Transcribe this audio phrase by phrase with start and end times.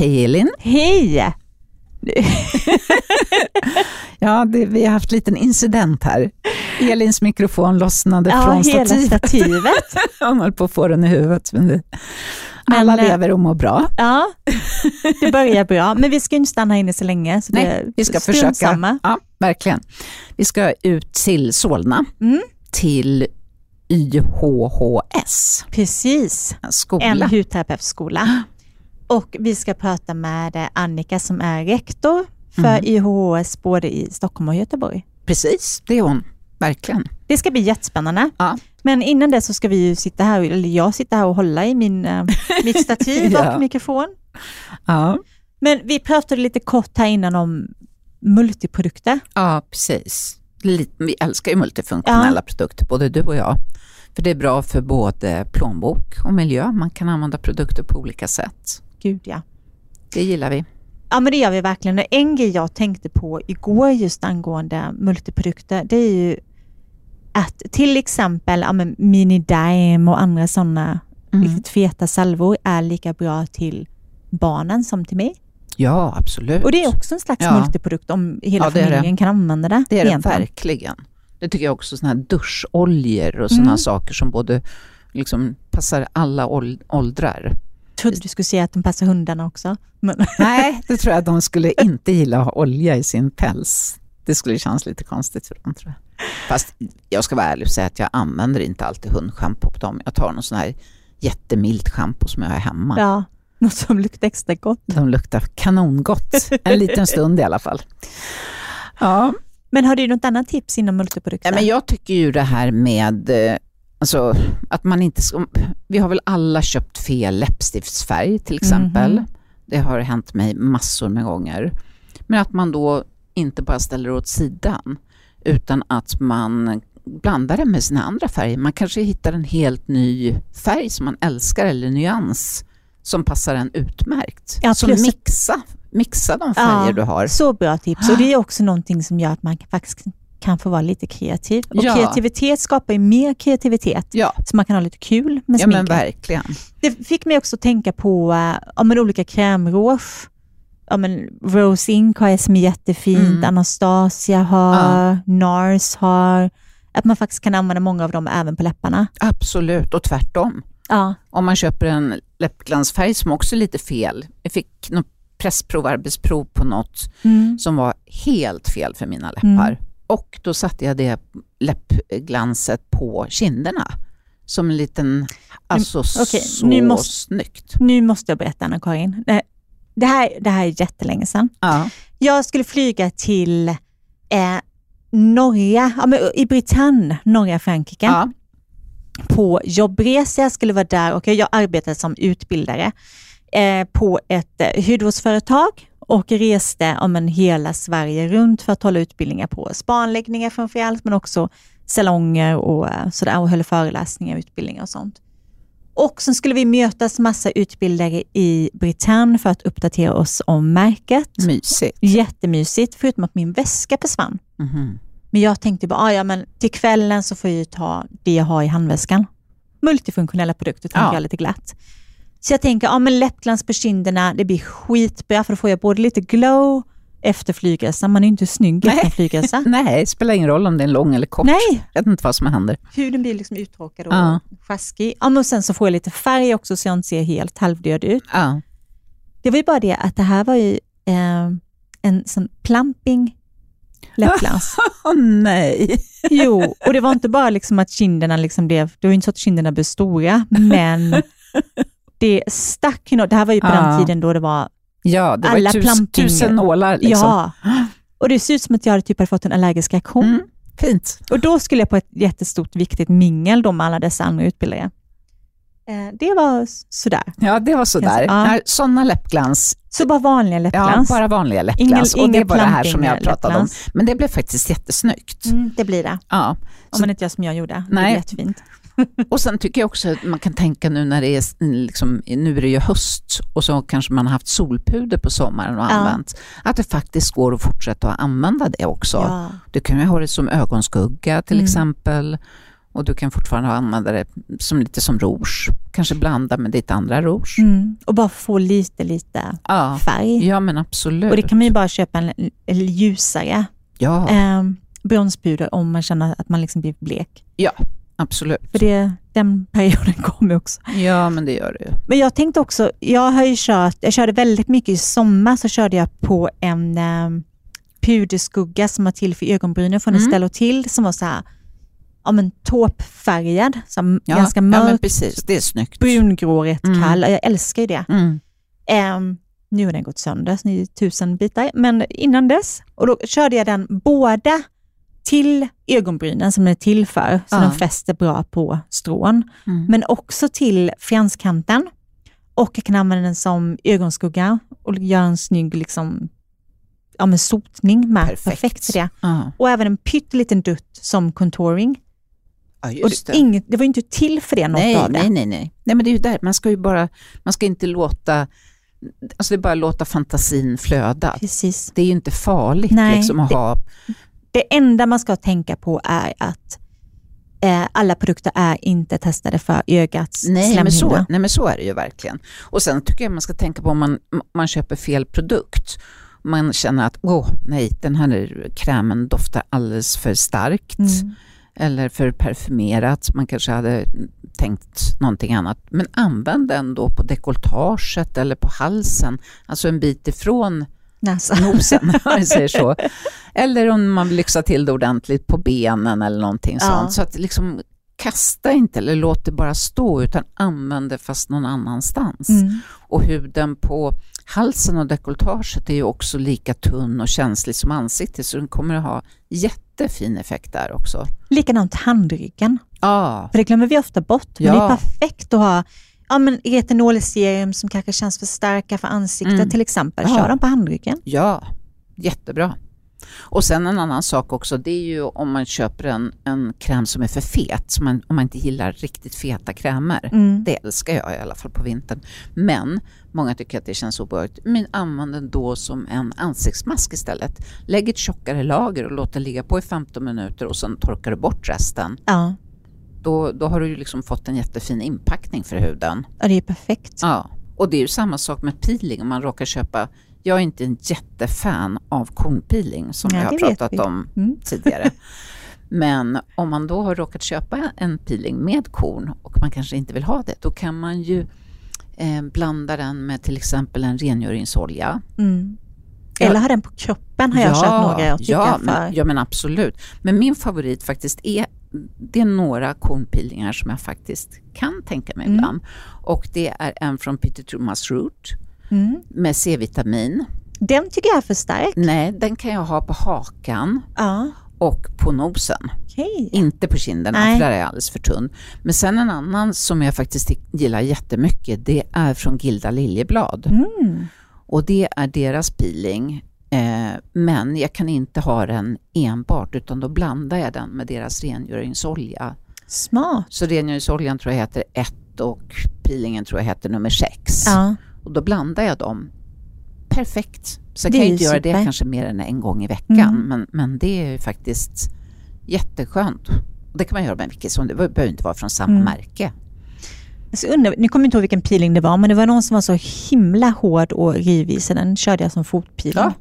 [0.00, 0.50] Hej Elin!
[0.58, 1.34] Hej!
[4.18, 6.30] Ja, det, vi har haft en liten incident här.
[6.80, 9.06] Elins mikrofon lossnade Ja, från hela stativet.
[9.06, 9.84] stativet.
[10.20, 11.52] Hon höll på att få den i huvudet.
[11.52, 11.82] Men vi,
[12.64, 13.88] alla Men, eh, lever och mår bra.
[13.96, 14.26] Ja,
[15.20, 15.94] det börjar bra.
[15.94, 17.42] Men vi ska inte stanna inne så länge.
[17.42, 18.54] Så det Nej, vi ska försöka.
[18.54, 18.98] samma.
[19.02, 19.80] Ja, verkligen.
[20.36, 22.40] Vi ska ut till Solna, Mm.
[22.70, 23.26] till
[23.88, 26.54] YHHS, Precis,
[27.00, 28.42] en hudterapeutskola.
[29.10, 32.84] Och vi ska prata med eh, Annika som är rektor för Mm.
[32.84, 35.06] IHHS både i Stockholm och Göteborg.
[35.26, 36.24] Precis, det är hon.
[36.58, 37.04] Verkligen.
[37.26, 38.30] Det ska bli jättespännande.
[38.38, 38.58] Ja.
[38.82, 41.66] Men innan det så ska vi ju sitta här, eller jag sitter här och hålla
[41.66, 42.24] i min, eh,
[42.64, 43.54] mitt stativ Ja.
[43.54, 44.06] och mikrofon.
[44.86, 45.18] Ja,
[45.60, 47.66] Men vi pratade lite kort här innan om
[48.20, 49.20] multiprodukter.
[49.34, 50.36] ja precis.
[50.98, 53.56] Vi älskar ju multifunktionella produkter, både du och jag.
[54.14, 56.72] För det är bra för både plånbok och miljö.
[56.72, 58.82] Man kan använda produkter på olika sätt.
[59.02, 59.42] Gud ja.
[60.12, 60.64] Det gillar vi.
[61.10, 62.00] Ja men det gör vi verkligen.
[62.10, 66.36] En grej jag tänkte på igår just angående multiprodukter, det är ju
[67.32, 71.00] att till exempel ja, men Minidime och andra sådana
[71.32, 71.44] Mm.
[71.48, 73.88] riktigt feta salvor är lika bra till
[74.30, 75.34] barnen som till mig.
[75.76, 76.64] Ja, absolut.
[76.64, 77.60] Och det är också en slags Ja.
[77.60, 78.90] multiprodukt om hela Ja, det är det.
[78.96, 79.84] familjen kan använda det.
[79.88, 80.38] Det är det egentligen.
[80.40, 80.96] verkligen.
[81.38, 83.78] Det tycker jag också, såna här duscholjor och sådana Mm.
[83.78, 84.62] saker som både
[85.12, 87.52] liksom passar alla ål- åldrar.
[88.00, 89.76] Trodde du skulle säga att de passar hundarna också.
[90.00, 93.30] Men, Nej, det tror jag att de skulle inte gilla att ha olja i sin
[93.30, 93.96] päls.
[94.24, 96.26] Det skulle kännas lite konstigt för dem tror jag.
[96.48, 96.74] Fast
[97.08, 100.00] jag ska vara ärlig och säga att jag använder inte alltid hundschampo på dem.
[100.04, 100.74] Jag tar någon sån här
[101.20, 102.94] jättemilt schampo som jag har hemma.
[102.98, 103.24] ja,
[103.58, 104.80] något som luktar extra gott.
[104.86, 107.82] De luktar kanongott, en liten stund i alla fall.
[109.00, 109.32] Ja,
[109.70, 111.50] Men har du något annat tips inom multiprodukter?
[111.50, 113.56] Nej, men jag tycker ju det här med eh,
[114.00, 114.34] alltså,
[114.68, 115.22] att man inte
[115.86, 119.12] Vi har väl alla köpt fel läppstiftsfärg till exempel.
[119.12, 119.26] Mhm.
[119.66, 121.72] Det har hänt mig massor med gånger.
[122.26, 124.98] Men att man då inte bara ställer åt sidan
[125.44, 128.56] utan att man blandar det med sina andra färger.
[128.56, 132.64] Man kanske hittar en helt ny färg som man älskar eller nyans
[133.02, 134.58] som passar en utmärkt.
[134.62, 137.26] Ja, Så mixa, mixa de färger du har.
[137.26, 138.10] Så bra tips.
[138.10, 140.04] Och det är också någonting som gör att man faktiskt
[140.40, 141.64] kan få vara lite kreativ.
[141.70, 141.94] Och Ja.
[141.94, 144.06] kreativitet skapar ju mer kreativitet.
[144.12, 145.90] Ja, Så man kan ha lite kul med ja men sminket.
[145.96, 146.44] verkligen.
[146.80, 150.28] det fick mig också tänka på uh, ja, men olika krämrouge.
[150.90, 153.44] Ja, men Rose Ink har som är jättefint, Mm.
[153.44, 154.74] Anastasia har,
[155.10, 155.18] Ja.
[155.26, 156.50] NARS har.
[156.92, 159.06] Att man faktiskt kan använda många av dem även på läpparna.
[159.20, 160.62] Absolut, och tvärtom.
[160.88, 164.26] Ja, Om man köper en läppglansfärg som också är lite fel.
[164.42, 165.06] Jag fick något
[165.38, 167.58] pressprov, arbetsprov på något mm.
[167.58, 169.78] som var helt fel för mina läppar.
[170.10, 171.20] Och då satte jag det
[171.60, 173.86] läppglanset på kinderna.
[174.44, 175.26] Som en liten,
[175.66, 177.74] alltså okej, så nu måste- snyggt.
[177.80, 179.24] Nu måste jag berätta Anna-Karin.
[179.26, 179.42] Det,
[179.94, 181.48] det, här, det här är jättelänge sedan.
[181.60, 181.90] Ja.
[182.18, 183.76] Jag skulle flyga till eh,
[185.10, 188.06] norra, ja, men i Bretagne, norra Frankrike.
[188.06, 188.28] Ja.
[189.28, 190.42] på jobbresa.
[190.42, 192.92] Jag skulle vara där och jag arbetade som utbildare
[193.52, 199.00] eh, på ett eh, hudvårdsföretag och reste om en hela Sverige runt för att hålla
[199.00, 201.48] utbildningar på spanläggningar framför allt, men också
[201.86, 205.20] salonger och eh, sådär och höll föreläsningar, utbildningar och sånt.
[205.94, 211.30] Och sen skulle vi mötas massa utbildare i Bretagne för att uppdatera oss om märket.
[211.46, 211.98] Mysigt.
[212.00, 214.38] Jättemysigt, förutom att min väska försvann.
[214.58, 214.98] Mhm.
[215.30, 218.34] Men jag tänkte bara, ah, ja men till kvällen så får jag ju ta det
[218.34, 219.26] jag har i handväskan.
[219.82, 221.14] Multifunktionella produkter tänker Ja.
[221.14, 221.74] jag lite glatt.
[222.40, 225.78] Så jag tänker, ja men läppglans på kinderna, det blir skitbra för då får jag
[225.78, 226.82] både lite glow
[227.22, 228.10] efter flygresan.
[228.10, 229.10] Man är ju inte snygg efter en Nej.
[229.12, 229.60] flygresa.
[229.66, 231.46] Nej, det spelar ingen roll om det är en lång eller kort.
[231.46, 232.76] Nej, Jag vet inte vad som händer.
[232.94, 234.40] huden blir liksom uttråkad och Ja.
[234.68, 235.14] sjaskig.
[235.20, 237.58] Ja, men och sen så får jag lite färg också så jag inte ser helt
[237.58, 238.24] halvdöd ut.
[238.32, 238.60] Ja.
[239.42, 240.72] Det var ju bara det att det här var ju
[241.04, 241.50] eh,
[242.02, 243.36] en sån plumping
[244.16, 244.76] läppglans.
[245.04, 245.96] Åh nej.
[246.30, 249.24] Jo, och det var inte bara liksom att kinderna liksom blev, det var ju inte
[249.24, 251.10] så att kinderna blev stora, men
[252.20, 253.72] det stack ju nå- Det här var ju på Ja.
[253.82, 254.68] den tiden då det var,
[255.02, 257.28] Ja, det var Alla ju tus, tusen nålar liksom.
[257.28, 257.52] ja.
[258.18, 260.24] Och det ser ut som att jag hade typ hade fått en allergisk reaktion.
[260.24, 260.40] Mm,
[260.80, 261.18] fint.
[261.30, 264.90] Och då skulle jag på ett jättestort viktigt mingel då med alla dessa andra utbildare.
[265.88, 267.22] Eh, det var sådär.
[267.36, 268.24] Ja, det var sådär.
[268.28, 268.54] Ja.
[268.54, 268.60] Ja.
[268.64, 271.08] Sådana läppglans, Så bara vanliga ja, läppglans.
[271.08, 272.14] bara vanliga läppglans.
[272.16, 273.62] Ingen- och det var det här som jag pratade om.
[273.62, 273.88] läppglans.
[273.94, 275.46] Men det blev faktiskt jättesnyggt.
[275.46, 276.18] Mm, det blir det.
[276.30, 276.48] Ja.
[276.50, 276.56] Om
[276.96, 277.74] Så- man inte gör som jag gjorde.
[277.74, 278.04] Det Nej.
[278.04, 278.62] blir jättefint.
[279.30, 282.56] Och sen tycker jag också att man kan tänka nu när det är, liksom, nu
[282.56, 285.88] är det ju höst och så kanske man har haft solpuder på sommaren och Ja.
[285.88, 289.16] använt, att det faktiskt går att fortsätta att använda det också.
[289.16, 289.50] Ja.
[289.70, 291.64] Du kan ju ha det som ögonskugga till Mm.
[291.64, 292.38] exempel.
[292.92, 294.24] Och du kan fortfarande använda det
[294.60, 295.68] som, lite som rouge.
[295.92, 297.58] Kanske blanda med ditt andra rouge.
[297.58, 297.96] Mm.
[298.06, 299.98] Och bara få lite, lite Ja.
[300.04, 300.46] färg.
[300.46, 301.30] ja, men absolut.
[301.30, 302.32] Och det kan man ju bara köpa en,
[302.66, 303.64] en ljusare
[303.98, 304.62] Ja, eh,
[305.02, 307.44] bronspuder om man känner att man liksom blir blek.
[308.20, 308.70] Absolut.
[308.72, 310.80] För det, den perioden kommer också.
[310.96, 311.90] Ja, men det gör det ju.
[312.08, 315.68] Men jag tänkte också, jag har ju kört, jag körde väldigt mycket i sommar, så
[315.68, 317.30] körde jag på en eh,
[318.00, 320.26] puderskugga som var till för ögonbrynen från Mm.
[320.26, 321.42] Estelle till som var så här,
[322.24, 325.42] ja men taupe-färgad, så Ja, ganska ja, men mörk, precis.
[325.42, 325.98] Det är snyggt.
[326.00, 327.02] brungrå, rätt Mm.
[327.02, 327.20] kall.
[327.20, 328.04] Jag älskar ju det.
[328.08, 328.40] Mm.
[328.86, 329.36] Ehm,
[329.68, 331.70] nu har den gått sönder, så det är tusen bitar.
[331.74, 334.62] Men innan dess, och då körde jag den båda
[335.30, 337.60] till ögonbrynen som den är till för, så Ja.
[337.60, 339.50] den fäster bra på strån.
[339.66, 339.86] Mm.
[339.88, 341.86] Men också till franskanten.
[342.54, 346.28] Och jag kan använda den som ögonskugga och göra en snygg liksom,
[347.18, 348.26] ja, men sotning med.
[348.28, 348.44] Perfekt.
[348.44, 348.84] Perfekt.
[348.84, 349.08] för det.
[349.22, 352.00] Ja, Och även en pytteliten dutt som contouring.
[352.82, 353.36] ja Och det.
[353.36, 355.18] inget, det var ju inte till för det, något nej, av det.
[355.18, 355.72] nej, nej, nej.
[355.84, 356.38] Nej, men det är ju där.
[356.42, 357.08] Man ska ju bara,
[357.42, 358.46] man ska inte låta,
[359.36, 361.36] alltså det är bara att låta fantasin flöda.
[361.40, 361.92] Precis.
[361.94, 363.76] Det är ju inte farligt Nej, liksom att det- ha,
[364.50, 366.78] Det enda man ska tänka på är att
[367.60, 371.76] eh, alla produkter är inte testade för ögats nej men, så, nej men så är
[371.76, 372.38] det ju verkligen.
[372.60, 374.18] Och sen tycker jag man ska tänka på om man,
[374.54, 375.98] man köper fel produkt.
[376.42, 380.98] Man känner att, åh nej, den här krämen doftar alldeles för starkt.
[380.98, 381.34] Mm.
[381.74, 383.34] eller för parfymerat.
[383.34, 384.04] Man kanske hade
[384.58, 385.78] tänkt någonting annat.
[385.90, 390.84] Men använd den då på dekolletaget eller på halsen, alltså en bit ifrån
[391.20, 391.54] Näsa.
[391.54, 392.94] nosen, om vi säger så.
[393.54, 396.86] Eller om man vill lyxa till det ordentligt på benen eller någonting Ja.
[396.86, 397.12] sånt.
[397.12, 397.80] Så att liksom
[398.16, 402.48] kasta inte eller låt det bara stå utan använd det fast någon annanstans.
[402.48, 402.78] Mm.
[403.08, 404.12] Och huden på
[404.44, 408.94] halsen och dekolletaget är ju också lika tunn och känslig som ansiktet så den kommer
[408.94, 411.26] att ha jättefin effekt där också.
[411.50, 412.78] Likadant handryggen.
[413.00, 414.58] Ja, För det glömmer vi ofta bort.
[414.58, 414.74] Men Ja.
[414.74, 415.84] det är perfekt att ha
[416.30, 419.70] ja, men retinolserum som kanske känns för starka för ansiktet Mm.
[419.70, 420.24] till exempel.
[420.28, 420.36] Ja.
[420.36, 421.20] Kör dem på handryggen.
[421.24, 421.62] ja,
[422.16, 422.74] jättebra.
[423.38, 427.06] Och sen en annan sak också, det är ju om man köper en, en kräm
[427.06, 430.28] som är för fet, som man, om man inte gillar riktigt feta krämer.
[430.32, 430.64] Mm.
[430.64, 432.20] Det älskar jag i alla fall på vintern.
[432.54, 433.00] Men
[433.32, 434.58] många tycker att det känns obehagligt.
[434.64, 437.52] Men använd den då som en ansiktsmask istället.
[437.86, 441.30] Lägg ett tjockare lager och låt den ligga på i 15 minuter och sen torkar
[441.30, 442.16] du bort resten.
[442.24, 442.54] Ja.
[443.22, 446.26] Då, då har du ju liksom fått en jättefin inpackning för huden.
[446.40, 447.18] ja, det är perfekt.
[447.22, 450.08] Ja, och det är ju samma sak med peeling om man råkar köpa
[450.42, 454.56] jag är inte en jättefan av kornpeeling som Nej, jag har pratat om Mm.
[454.64, 455.10] tidigare.
[455.88, 460.14] Men om man då har råkat köpa en peeling med korn och man kanske inte
[460.14, 461.46] vill ha det, då kan man ju
[462.16, 465.20] eh, blanda den med till exempel en rengöringsolja.
[465.38, 465.76] Mm.
[466.38, 466.46] Ja.
[466.46, 469.24] Eller ha den på kroppen har jag kört några och tycker ja, jag men, ja
[469.24, 469.96] men absolut.
[470.22, 471.66] Men min favorit faktiskt är,
[472.18, 475.58] det är några kornpeelingar som jag faktiskt kan tänka mig Mm.
[475.58, 475.80] ibland.
[476.22, 478.50] Och det är en från Peter Thomas Root
[478.90, 479.20] Mm.
[479.28, 480.44] med C-vitamin.
[480.80, 481.92] Den tycker jag är för stark.
[481.96, 485.90] Nej, den kan jag ha på hakan Ja, och på nosen.
[486.04, 486.48] okej.
[486.52, 487.58] Inte på kinderna, Nej.
[487.58, 488.48] för där är jag alldeles för tunn.
[488.82, 493.66] Men sen en annan som jag faktiskt gillar jättemycket, det är från Gilda Liljeblad.
[493.66, 494.26] Mm.
[494.66, 496.44] Och det är deras peeling.
[496.70, 501.44] Eh, men jag kan inte ha den enbart, utan då blandar jag den med deras
[501.44, 502.54] rengöringsolja.
[502.86, 503.44] Smart.
[503.48, 507.66] Så rengöringsoljan tror jag heter 1 och peelingen tror jag heter nummer 6.
[507.66, 507.96] Ja.
[508.24, 509.30] Och då blandar jag dem.
[510.08, 510.80] Perfekt.
[510.94, 513.20] Så jag kan inte göra det kanske mer än en gång i veckan.
[513.20, 513.42] Mm.
[513.48, 515.10] Men, men det är ju faktiskt
[515.66, 516.48] jätteskönt.
[516.92, 519.04] Och det kan man göra med vilket som, det behöver inte vara från samma Mm.
[519.04, 519.52] märke.
[520.50, 522.62] Alltså, undrar, nu kommer jag inte ihåg vilken peeling det var, men det var någon
[522.62, 522.98] som var så
[523.30, 526.22] himla hård och rivig, så den körde jag som fotpeeling.
[526.22, 526.32] Ja,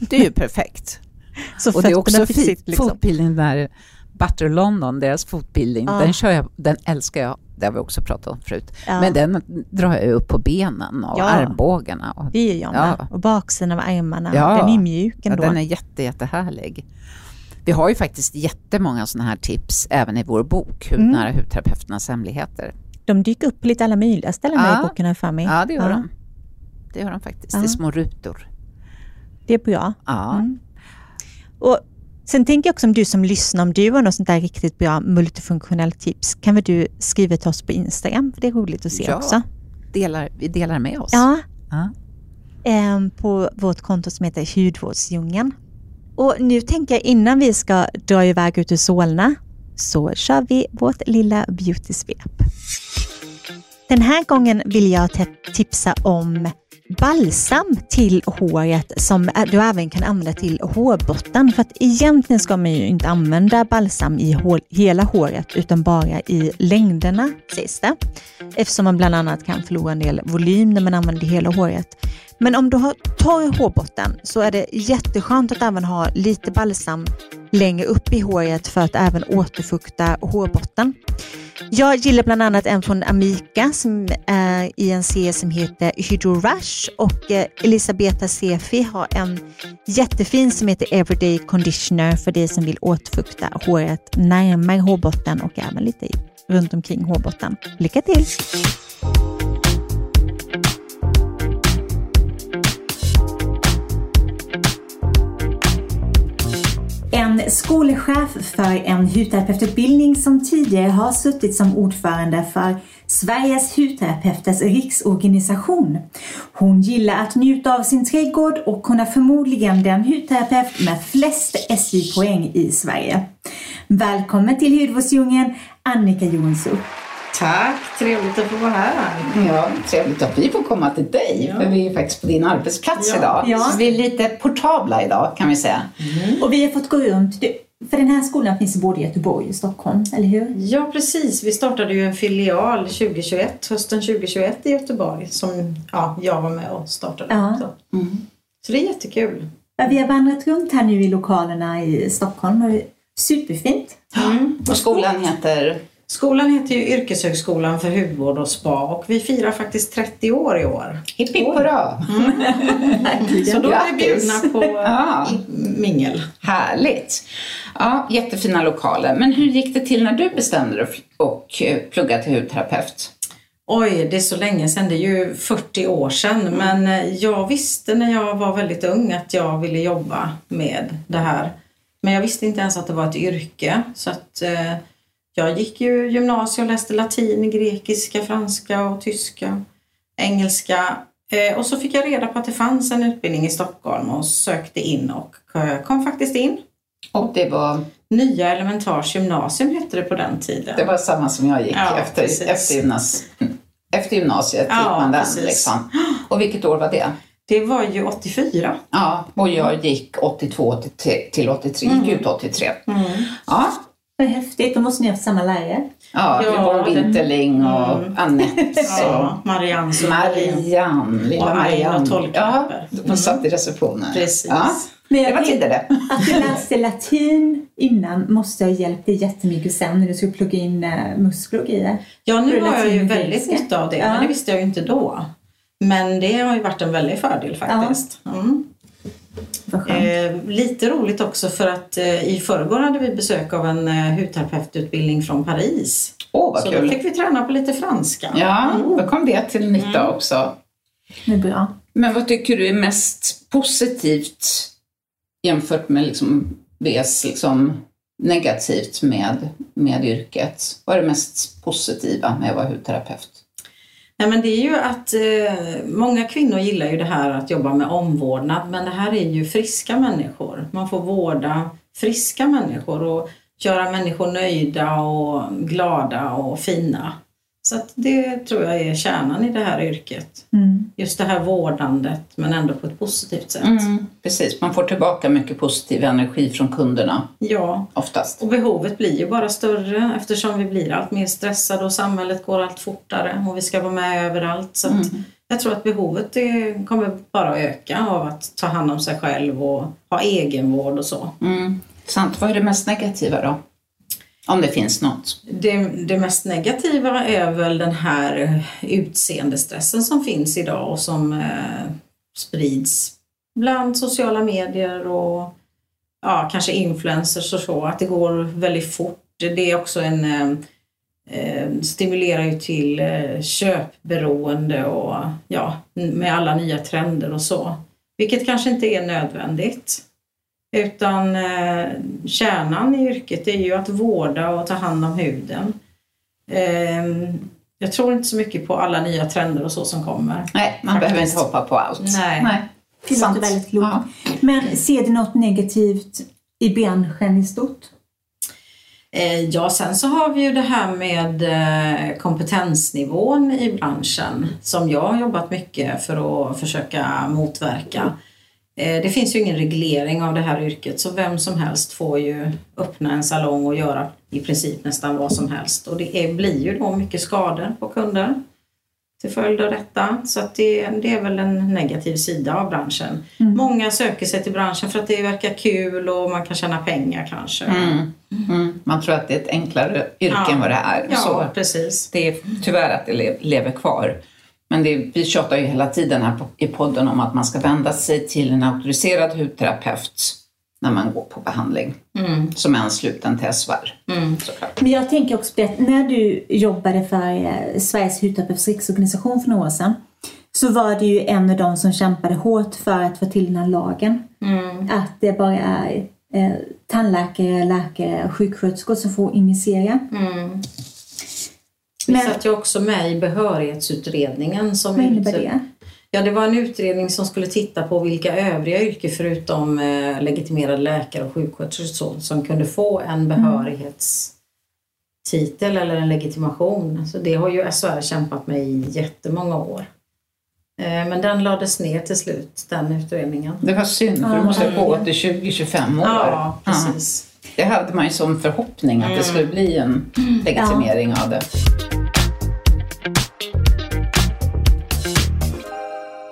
[0.00, 1.00] det är ju perfekt.
[1.58, 2.46] Så Och det är också fick fint.
[2.58, 2.88] sitt, liksom.
[2.88, 3.68] Fotpeeling där,
[4.12, 5.98] Butter London, deras fotpeeling, Ah.
[5.98, 7.38] den kör jag, den älskar jag.
[7.56, 8.72] Det har vi också pratat om förut.
[8.86, 9.00] Ja.
[9.00, 11.24] Men den drar jag upp på benen och Ja.
[11.24, 12.10] armbågarna.
[12.12, 12.96] Och, Det gör jag med.
[12.98, 13.06] Ja.
[13.10, 14.34] Och baksidan av ärmarna.
[14.34, 14.56] Ja.
[14.56, 15.42] Den är mjuk ja, ändå.
[15.42, 16.86] den är jätte, jättehärlig.
[17.64, 21.40] Vi har ju faktiskt jättemånga sådana här tips även i vår bok, Hudnära Mm.
[21.40, 22.74] hudterapeuternas hemligheter.
[23.04, 24.78] De dyker upp på lite alla möjliga ställen Ja.
[24.80, 25.44] i boken för mig.
[25.44, 26.08] Ja, det gör de.
[26.92, 27.52] Det gör de faktiskt.
[27.52, 27.58] Ja.
[27.58, 28.48] Det är små rutor.
[29.46, 29.92] Det är bra.
[30.06, 30.34] Ja.
[30.34, 30.58] Mm.
[31.58, 31.78] Och
[32.26, 34.78] sen tänker jag också om du som lyssnar, om du har något sånt där riktigt
[34.78, 38.32] bra multifunktionellt tips, kan väl du skriva till oss på Instagram?
[38.34, 39.16] För det är roligt att se Ja.
[39.16, 39.42] också.
[39.92, 41.10] Delar, vi delar med oss.
[41.12, 41.38] Ja,
[41.70, 41.90] Ja.
[42.64, 45.50] ehm, på vårt konto som heter Hudvårdsdjungeln.
[46.16, 49.34] Och nu tänker jag innan vi ska dra iväg ut ur Solna
[49.76, 52.42] så kör vi vårt lilla beauty-svep.
[53.88, 55.08] Den här gången vill jag
[55.54, 56.48] tipsa om
[57.00, 61.52] balsam till håret som du även kan använda till hårbotten.
[61.52, 66.20] För att egentligen ska man ju inte använda balsam i hår, hela håret utan bara
[66.20, 67.96] i längderna sägs det.
[68.56, 72.06] Eftersom man bland annat kan förlora en del volym när man använder hela håret.
[72.38, 77.06] Men om du har torr hårbotten så är det jätteskönt att även ha lite balsam
[77.54, 80.94] längre upp i håret för att även återfukta hårbotten.
[81.70, 86.34] Jag gillar bland annat en från Amika som är i en serie som heter Hydro
[86.34, 89.40] Rush och eh, Elisabeta Sefi har en
[89.86, 95.84] jättefin som heter Everyday Conditioner för dig som vill återfukta håret närmare hårbotten och även
[95.84, 96.06] lite
[96.48, 97.56] runt omkring hårbotten.
[97.78, 98.26] Lycka till!
[107.16, 115.98] En skolchef för en hudterapeututbildning som tidigare har suttit som ordförande för Sveriges hudterapeuters riksorganisation.
[116.52, 121.56] Hon gillar att njuta av sin trädgård och hon är förmodligen den hudterapeut med flest
[121.68, 123.24] SJ-poäng i Sverige.
[123.88, 126.78] Välkommen till Hudvårdsdjungeln, Annika Jonsson.
[127.38, 129.16] Tack, trevligt att få vara här.
[129.48, 131.60] Ja, trevligt att vi får komma till dig, ja.
[131.60, 133.16] för vi är faktiskt på din arbetsplats ja.
[133.16, 133.44] idag.
[133.46, 133.58] Ja.
[133.58, 135.82] Så vi är lite portabla idag kan vi säga.
[135.98, 136.42] Mm.
[136.42, 137.44] Och vi har fått gå runt.
[137.90, 140.54] För den här skolan finns både i Göteborg och Stockholm, eller hur?
[140.58, 141.44] Ja, precis.
[141.44, 146.70] Vi startade ju en filial 2021, hösten 2021 i Göteborg som ja, jag var med
[146.70, 147.34] och startade.
[147.34, 147.58] Ja.
[147.60, 147.96] Så.
[147.96, 148.16] Mm.
[148.66, 149.46] så det är jättekul.
[149.76, 152.80] Ja, vi har vandrat runt här nu i lokalerna i Stockholm.
[153.18, 153.96] Superfint.
[154.16, 154.58] Mm.
[154.68, 155.80] Och skolan heter?
[156.06, 160.64] Skolan heter ju Yrkeshögskolan för hudvård och spa och vi firar faktiskt 30 år i
[160.64, 161.00] år.
[161.16, 162.02] Hipp hipp hurra!
[162.08, 163.44] Mm.
[163.46, 165.28] Så då är vi bjudna på ja.
[165.76, 166.22] mingel.
[166.40, 167.24] Härligt!
[167.78, 169.16] Ja, jättefina lokaler.
[169.16, 173.10] Men hur gick det till när du bestämde dig och plugga till hudterapeut?
[173.66, 174.88] Oj, det är så länge sedan.
[174.88, 176.40] Det är ju 40 år sedan.
[176.40, 176.54] Mm.
[176.54, 181.52] Men jag visste när jag var väldigt ung att jag ville jobba med det här.
[182.00, 183.82] Men jag visste inte ens att det var ett yrke.
[183.94, 184.42] Så att
[185.34, 189.62] jag gick ju gymnasiet och läste latin, grekiska, franska och tyska,
[190.16, 190.96] engelska.
[191.32, 194.26] Eh, och så fick jag reda på att det fanns en utbildning i Stockholm och
[194.26, 195.34] sökte in och
[195.84, 196.58] kom faktiskt in.
[197.12, 197.84] Och det var?
[198.10, 200.74] Nya Elementars gymnasium hette det på den tiden.
[200.76, 203.24] Det var samma som jag gick ja, efter, efter, gymnas,
[203.92, 204.66] efter gymnasiet.
[204.70, 205.44] Ja, gick man den, precis.
[205.44, 205.90] liksom.
[206.28, 207.06] Och vilket år var det?
[207.46, 208.76] Det var ju 84.
[208.90, 212.04] Ja, och jag gick 82 83, till 83, Mm.
[212.04, 212.70] gick ut 83.
[212.86, 213.02] Mm.
[213.46, 213.72] Ja,
[214.16, 215.88] Vad häftigt, då måste ni ha haft samma lärare.
[216.12, 218.14] ja, Ja, Yvonne det- Winterling och Mm.
[218.18, 218.80] Anette.
[219.00, 219.92] Ja, Marianne.
[220.08, 222.30] Marianne, lilla Och Marianne.
[222.34, 223.04] Ja, Mm.
[223.06, 224.06] hon satt i receptionen.
[224.14, 224.46] Precis.
[224.50, 224.70] Ja,
[225.08, 225.86] Men det jag var tänker tidigare.
[226.10, 230.58] att du läste latin innan måste ha hjälpt dig jättemycket sen när du skulle plugga
[230.58, 231.98] in eh, muskler och grejer.
[232.24, 234.08] Ja, nu har jag ju väldigt nytta av det, Ja.
[234.12, 235.24] men det visste jag ju inte då.
[235.80, 238.18] Men det har ju varit en väldig fördel faktiskt.
[238.26, 238.64] Mm.
[239.88, 243.94] Eh, lite roligt också för att eh, i förrgår hade vi besök av en eh,
[244.14, 246.14] hudterapeututbildning från Paris.
[246.32, 246.88] Åh, vad Så då kul.
[246.90, 248.32] fick vi träna på lite franska.
[248.36, 250.14] Ja, då kom det till nytta Mm.
[250.14, 250.54] också.
[251.26, 251.74] Det är bra.
[251.92, 254.46] Men vad tycker du är mest positivt
[255.42, 257.72] jämfört med liksom VS liksom
[258.22, 260.78] negativt med, med yrket?
[260.84, 263.28] Vad är det mest positiva med att vara hudterapeut?
[264.18, 267.74] Nej, men det är ju att eh, många kvinnor gillar ju det här att jobba
[267.74, 270.68] med omvårdnad men det här är ju friska människor.
[270.70, 273.28] Man får vårda friska människor och
[273.58, 277.12] göra människor nöjda och glada och fina.
[277.68, 280.44] Så det tror jag är kärnan i det här yrket.
[280.52, 280.90] Mm.
[280.96, 283.64] Just det här vårdandet men ändå på ett positivt sätt.
[283.64, 288.42] Mm, precis, man får tillbaka mycket positiv energi från kunderna Ja, oftast.
[288.42, 292.62] och behovet blir ju bara större eftersom vi blir allt mer stressade och samhället går
[292.62, 294.76] allt fortare och vi ska vara med överallt.
[294.76, 295.24] Så Mm.
[295.48, 296.36] Jag tror att behovet
[296.88, 301.04] kommer bara att öka av att ta hand om sig själv och ha egenvård och
[301.06, 301.30] så.
[301.40, 301.80] Mm.
[302.06, 302.40] Sant.
[302.40, 303.54] Vad är det mest negativa då?
[304.46, 305.42] Om det finns något.
[305.50, 311.92] Det, det mest negativa är väl den här utseendestressen som finns idag och som eh,
[312.36, 313.12] sprids
[313.54, 315.54] bland sociala medier och
[316.22, 319.20] ja, kanske influencers och så, att det går väldigt fort.
[319.38, 320.58] Det är också en eh,
[321.30, 325.16] eh stimulerar ju till eh, köpberoende och
[325.48, 327.76] ja, med alla nya trender och så.
[328.16, 330.02] Vilket kanske inte är nödvändigt.
[330.74, 331.86] Utan eh,
[332.26, 335.72] kärnan i yrket är ju att vårda och ta hand om huden.
[336.50, 337.34] Eh,
[337.78, 340.44] jag tror inte så mycket på alla nya trender och så som kommer.
[340.54, 341.12] Nej, man Faktiskt.
[341.14, 342.00] behöver inte hoppa på allt.
[342.00, 342.62] Nej.
[343.08, 343.86] Det låter väldigt klokt.
[343.92, 344.04] Ja.
[344.40, 346.20] Men ser du något negativt
[346.60, 347.80] i branschen i stort?
[349.12, 354.90] Eh, Ja, sen så har vi ju det här med eh, kompetensnivån i branschen som
[354.90, 358.12] jag har jobbat mycket för att försöka motverka.
[358.76, 362.18] Eh, Det finns ju ingen reglering av det här yrket så vem som helst får
[362.18, 365.86] ju öppna en salong och göra i princip nästan vad som helst.
[365.86, 368.34] Och det är, blir ju då mycket skador på kunder
[369.20, 370.18] till följd av detta.
[370.26, 373.24] Så det, det är väl en negativ sida av branschen.
[373.38, 377.26] Många söker sig till branschen för att det verkar kul och man kan tjäna pengar
[377.30, 377.64] kanske.
[377.64, 378.12] Mm.
[378.48, 378.80] Mm.
[378.84, 380.52] Man tror att det är ett enklare yrke Ja.
[380.52, 381.06] än vad det är.
[381.10, 382.10] Ja, Så precis.
[382.10, 384.16] det är tyvärr att det le- lever kvar.
[384.70, 387.58] Men det, vi tjatar ju hela tiden här på, i podden om att man ska
[387.60, 390.34] vända sig till en auktoriserad hudterapeut
[390.80, 392.52] när man går på behandling, Mm.
[392.52, 393.94] som är ansluten till SVR.
[394.12, 394.36] Mm.
[394.80, 399.66] Men jag tänker också att när du jobbade för eh, Sveriges hudterapeuters riksorganisation för några
[399.66, 399.94] år sedan
[400.52, 403.56] så var du ju en av de som kämpade hårt för att få till den
[403.56, 404.22] här lagen.
[404.44, 404.90] Mm.
[404.90, 406.52] Att det bara är eh,
[406.86, 409.98] tandläkare, läkare och sjuksköterskor som får injicera.
[410.12, 410.62] Mm.
[412.06, 414.76] Vi Men- satt ju också med i behörighetsutredningen.
[414.76, 415.58] Som Vad innebär ut- det?
[416.10, 420.76] Ja, det var en utredning som skulle titta på vilka övriga yrken förutom eh, legitimerade
[420.82, 427.06] läkare och sjuksköterskor som kunde få en behörighetstitel eller en legitimation.
[427.06, 429.84] Så det har ju SHR kämpat med i jättemånga år.
[430.82, 433.54] Eh, men den lades ner till slut, den utredningen.
[433.60, 436.06] Det var synd, för Ja, måste ha pågått i 20-25 år.
[436.06, 437.26] Ja, precis.
[437.56, 439.24] Det hade man ju som förhoppning att det Mm.
[439.24, 440.10] skulle bli en
[440.44, 441.40] legitimering av det.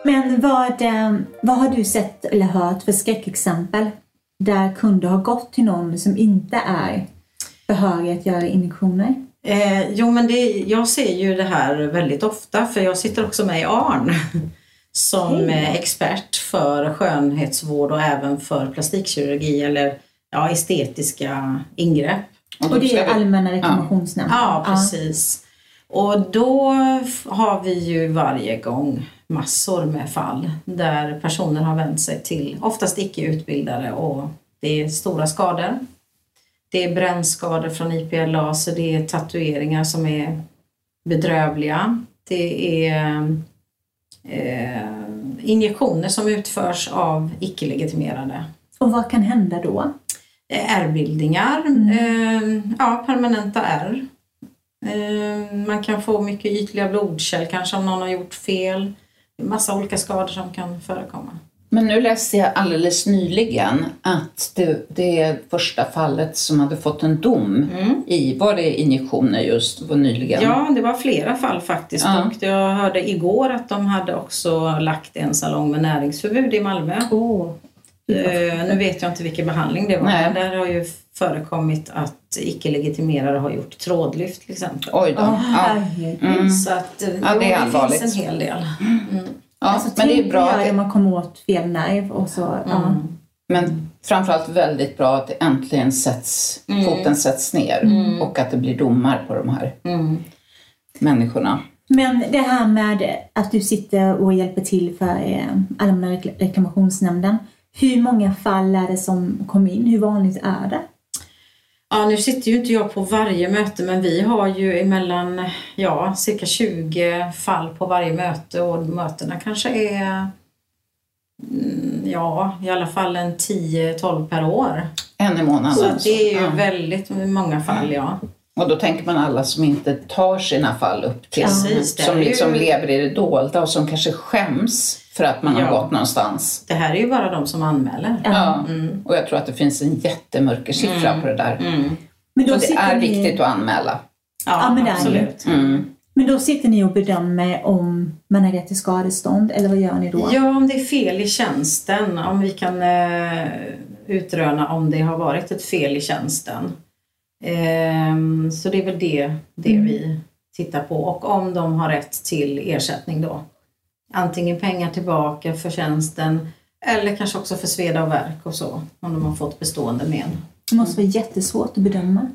[0.04, 3.90] Men vad, eh, vad har du sett eller hört för skräckexempel
[4.44, 7.06] där kunder har gått till någon som inte är
[7.66, 9.14] behörig att göra injektioner?
[9.46, 13.46] Eh, jo, men det, jag ser ju det här väldigt ofta för jag sitter också
[13.46, 14.12] med i ARN
[14.92, 19.94] som eh, expert för skönhetsvård och även för plastikkirurgi eller
[20.32, 22.24] ja, estetiska ingrepp.
[22.60, 24.38] Och då det är Allmänna reklamationsnämnden?
[24.38, 25.44] Ja, precis.
[25.88, 26.72] Och då
[27.24, 32.98] har vi ju varje gång massor med fall där personer har vänt sig till oftast
[32.98, 34.28] icke utbildade och
[34.60, 35.78] det är stora skador.
[36.70, 40.42] Det är brännskador från IPL-laser, det är tatueringar som är
[41.04, 42.04] bedrövliga.
[42.28, 43.36] Det är
[44.24, 44.82] eh,
[45.42, 48.44] injektioner som utförs av icke-legitimerade.
[48.78, 49.92] Och vad kan hända då?
[50.52, 54.06] Ärrbildningar, eh, ja, permanenta ärr.
[54.86, 58.92] Eh, man kan få mycket ytliga blodkärl kanske om någon har gjort fel.
[59.42, 61.38] Massa olika skador som kan förekomma.
[61.74, 67.02] Men nu läste jag alldeles nyligen att det, det är första fallet som hade fått
[67.02, 67.68] en dom
[68.06, 70.42] i, var det injektioner just, var nyligen?
[70.42, 72.04] Ja, det var flera fall faktiskt.
[72.04, 72.24] Ja.
[72.24, 77.00] Och jag hörde igår att de hade också lagt en salong med näringsförbud i Malmö.
[77.10, 77.50] Oh.
[78.16, 80.22] Eh, nu vet jag inte vilken behandling det var, Nej.
[80.24, 84.90] men där har ju förekommit att icke-legitimerade har gjort trådlyft till exempel.
[84.92, 85.22] Oj då.
[85.22, 85.82] Oh, Ja.
[86.28, 86.50] Mm.
[86.50, 88.66] Så att, eh, Ja, det är det finns en hel del.
[88.80, 89.24] Mm.
[89.60, 92.28] Ja, Alltså, men det är bra vad att det, man kommer åt fel nerv och
[92.28, 92.58] så.
[92.66, 92.76] Ja.
[92.86, 93.18] Mm.
[93.48, 96.84] men framförallt väldigt bra att det äntligen sätts, Mm.
[96.84, 100.18] foten sätts ner och att det blir domar på de här Mm.
[100.98, 101.60] människorna.
[101.88, 105.46] Men det här med att du sitter och hjälper till för eh,
[105.78, 107.36] Allmänna rekl- reklamationsnämnden.
[107.74, 109.86] Hur många fall är det som kom in?
[109.86, 110.80] Hur vanligt är det?
[111.90, 115.44] Ja, nu sitter ju inte jag på varje möte men vi har ju emellan
[115.76, 120.26] ja, cirka 20 fall på varje möte och mötena kanske är
[121.50, 124.88] mm, ja, i alla fall en 10-12 per år.
[125.18, 125.74] En i månaden.
[125.74, 126.08] Så alltså.
[126.08, 126.50] det är ju Ja.
[126.50, 128.18] väldigt många fall, ja.
[128.60, 132.18] Och då tänker man alla som inte tar sina fall upp till, Precis, det som
[132.18, 135.64] liksom lever i det dolda och som kanske skäms för att man Ja.
[135.66, 136.64] har gått någonstans.
[136.68, 138.16] Det här är ju bara de som anmäler.
[138.24, 138.64] Ja.
[138.68, 139.02] Mm.
[139.04, 141.20] Och jag tror att det finns en jättemörker siffra Mm.
[141.20, 141.56] på det där.
[141.66, 141.96] Mm.
[142.34, 143.98] Men då, Och det är ni, viktigt att anmäla.
[144.46, 145.44] Ja, Ja, men absolut.
[145.46, 145.84] Mm.
[146.14, 149.94] men då sitter ni och bedömer om man har rätt till skadestånd eller vad gör
[149.94, 150.28] ni då?
[150.32, 153.46] Ja, om det är fel i tjänsten, om vi kan eh,
[154.06, 156.72] utröna om det har varit ett fel i tjänsten.
[157.42, 159.84] Ehm, så det är väl det, det Mm.
[159.84, 160.20] vi
[160.56, 163.44] tittar på och om de har rätt till ersättning då.
[164.14, 166.48] Antingen pengar tillbaka för tjänsten
[166.86, 170.30] eller kanske också för sveda och värk och så, om de har fått bestående men.
[170.70, 172.26] Det måste vara jättesvårt att bedöma.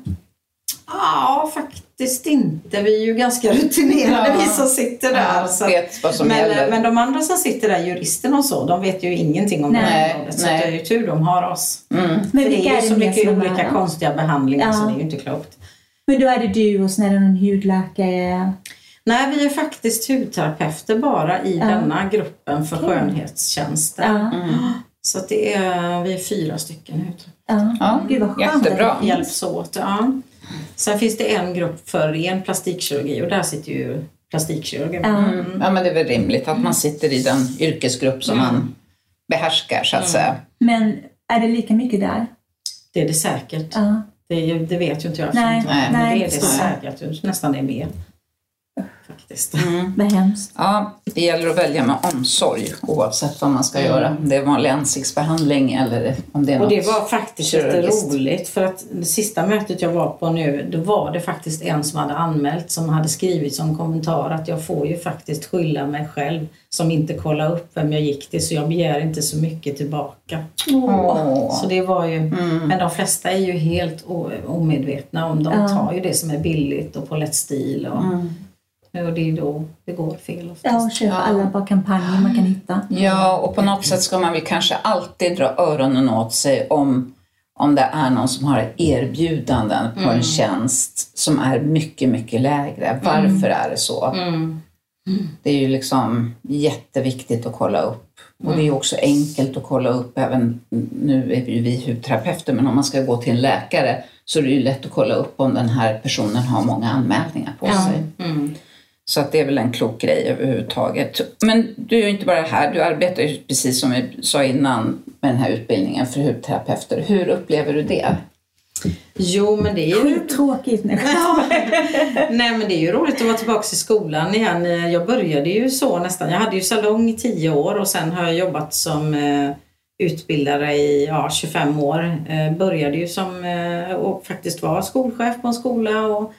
[0.86, 1.84] Ja, faktiskt
[2.26, 2.82] inte.
[2.82, 4.34] Vi är ju ganska rutinerade Ja.
[4.40, 5.40] vi som sitter där.
[5.40, 8.44] Ja, så att- vet vad som men, men de andra som sitter där, juristerna och
[8.44, 10.40] så, de vet ju ingenting om det Nej, här området.
[10.40, 11.78] Så det är ju tur de har oss.
[11.94, 12.08] Mm.
[12.10, 13.70] Men För det är ju så mycket är olika med?
[13.72, 14.72] konstiga behandlingar Ja.
[14.72, 15.58] så det är ju inte klokt.
[16.06, 18.52] Men då är det du och sen är det någon hudläkare.
[19.04, 21.64] Nej, vi är faktiskt hudterapeuter bara i Ja.
[21.66, 22.88] denna gruppen för Okej.
[22.88, 24.02] skönhetstjänster.
[24.04, 24.10] Ja.
[24.42, 24.54] Mm.
[25.02, 27.04] Så att det är, vi är fyra stycken nu.
[27.48, 27.76] Ja.
[27.80, 28.64] Ja, Gud vad skönt.
[28.64, 28.96] jättebra.
[29.00, 29.06] det.
[29.06, 29.76] Hjälps åt.
[29.80, 30.12] Ja.
[30.76, 35.02] Sen finns det en grupp för ren plastikkirurgi och där sitter ju plastikkirurgen.
[35.02, 35.18] Ja.
[35.32, 35.46] Mm.
[35.60, 38.74] Ja, men det är väl rimligt att man sitter i den yrkesgrupp som man
[39.28, 40.36] behärskar så att säga.
[40.60, 40.96] Men
[41.32, 42.26] är det lika mycket där?
[42.92, 43.74] Det är det säkert.
[44.28, 45.34] Det, ju- det vet ju inte jag.
[45.34, 47.22] Nej, eftersom nej, inte- Men det är det säkert.
[47.22, 47.88] Nästan det är mer.
[49.28, 49.54] Faktiskt.
[49.96, 50.52] Vad hemskt.
[50.56, 54.16] Ja, det gäller att välja med omsorg oavsett vad man ska göra.
[54.20, 58.12] Om det är vanlig ansiktsbehandling eller om det är Och det var faktiskt kirurgiskt.
[58.14, 61.84] roligt för att det sista mötet jag var på nu, då var det faktiskt en
[61.84, 66.08] som hade anmält som hade skrivit som kommentar att jag får ju faktiskt skylla mig
[66.14, 69.76] själv som inte kollade upp vem jag gick till så jag begär inte så mycket
[69.76, 70.44] tillbaka.
[70.72, 71.54] Åh.
[71.60, 72.58] Så det var ju, Mm.
[72.68, 74.04] men de flesta är ju helt
[74.46, 78.28] omedvetna om de tar ju det som är billigt och på lätt stil och, Mm.
[78.92, 80.74] Och det är då det går fel oftast.
[80.74, 82.80] Ja, och köpa alla bra kampanjer man kan hitta.
[82.88, 87.14] Ja, och på något sätt ska man väl kanske alltid dra öronen åt sig om,
[87.58, 93.00] om det är någon som har erbjudanden på en tjänst som är mycket, mycket lägre.
[93.02, 94.04] Varför är det så?
[94.12, 94.60] Mm.
[95.42, 98.04] Det är ju liksom jätteviktigt att kolla upp.
[98.44, 100.60] Och det är ju också enkelt att kolla upp, även
[101.02, 104.42] nu är ju vi hudterapeuter, men om man ska gå till en läkare så är
[104.42, 107.86] det ju lätt att kolla upp om den här personen har många anmälningar på Ja.
[107.86, 108.02] sig.
[108.18, 108.54] Mm.
[109.08, 111.20] Så att det är väl en klok grej överhuvudtaget.
[111.42, 115.02] Men du är ju inte bara här, du arbetar ju precis som vi sa innan
[115.20, 117.04] med den här utbildningen för hudterapeuter.
[117.06, 118.16] Hur upplever du det?
[119.16, 120.84] Jo men det är ju Skittråkigt.
[120.84, 120.98] Nej.
[122.30, 124.92] Nej men det är ju roligt att vara tillbaka i skolan igen.
[124.92, 126.30] Jag började ju så nästan.
[126.30, 129.50] Jag hade ju salong i 10 år och sen har jag jobbat som eh,
[129.98, 132.24] utbildare i ja, 25 år.
[132.28, 136.32] Eh, började ju som eh, och faktiskt var skolchef på en skola och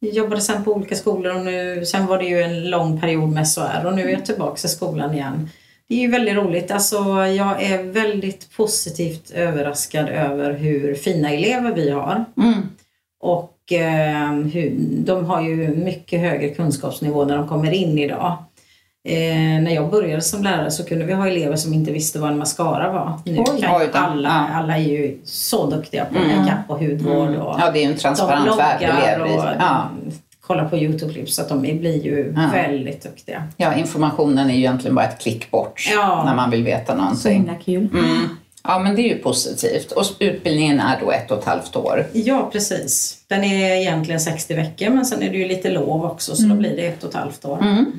[0.00, 3.48] jobbade sen på olika skolor och nu, sen var det ju en lång period med
[3.48, 5.50] SOR och nu är jag tillbaka i skolan igen.
[5.88, 6.70] Det är ju väldigt roligt.
[6.70, 12.24] Alltså, jag är väldigt positivt överraskad över hur fina elever vi har.
[12.36, 12.62] Mm.
[13.20, 18.36] Och eh, hur, de har ju mycket högre kunskapsnivå när de kommer in idag.
[19.08, 22.30] Eh, när jag började som lärare så kunde vi ha elever som inte visste vad
[22.30, 23.20] en mascara var.
[23.24, 23.60] Nu Oj.
[23.60, 24.58] kan Oj alla, Ja.
[24.58, 26.38] alla är ju så duktiga på Mm.
[26.38, 27.28] makeup och hudvård.
[27.36, 29.56] Och Ja, det är ju en transparent värld vi lever i.
[29.58, 29.88] Ja.
[30.40, 32.48] kollar på Youtube-klipp så att de blir ju Ja.
[32.52, 33.42] väldigt duktiga.
[33.56, 36.22] ja, informationen är ju egentligen bara ett klick bort Ja.
[36.26, 37.32] när man vill veta Så någonting.
[37.34, 37.88] himla kul.
[37.92, 38.28] Mm.
[38.64, 39.92] Ja, men det är ju positivt.
[39.92, 42.06] Och utbildningen är då ett och ett halvt år.
[42.12, 43.18] Ja, precis.
[43.28, 46.54] Den är egentligen 60 veckor men sen är det ju lite lov också så då
[46.54, 47.58] blir det ett och ett halvt år.
[47.62, 47.92] Mm.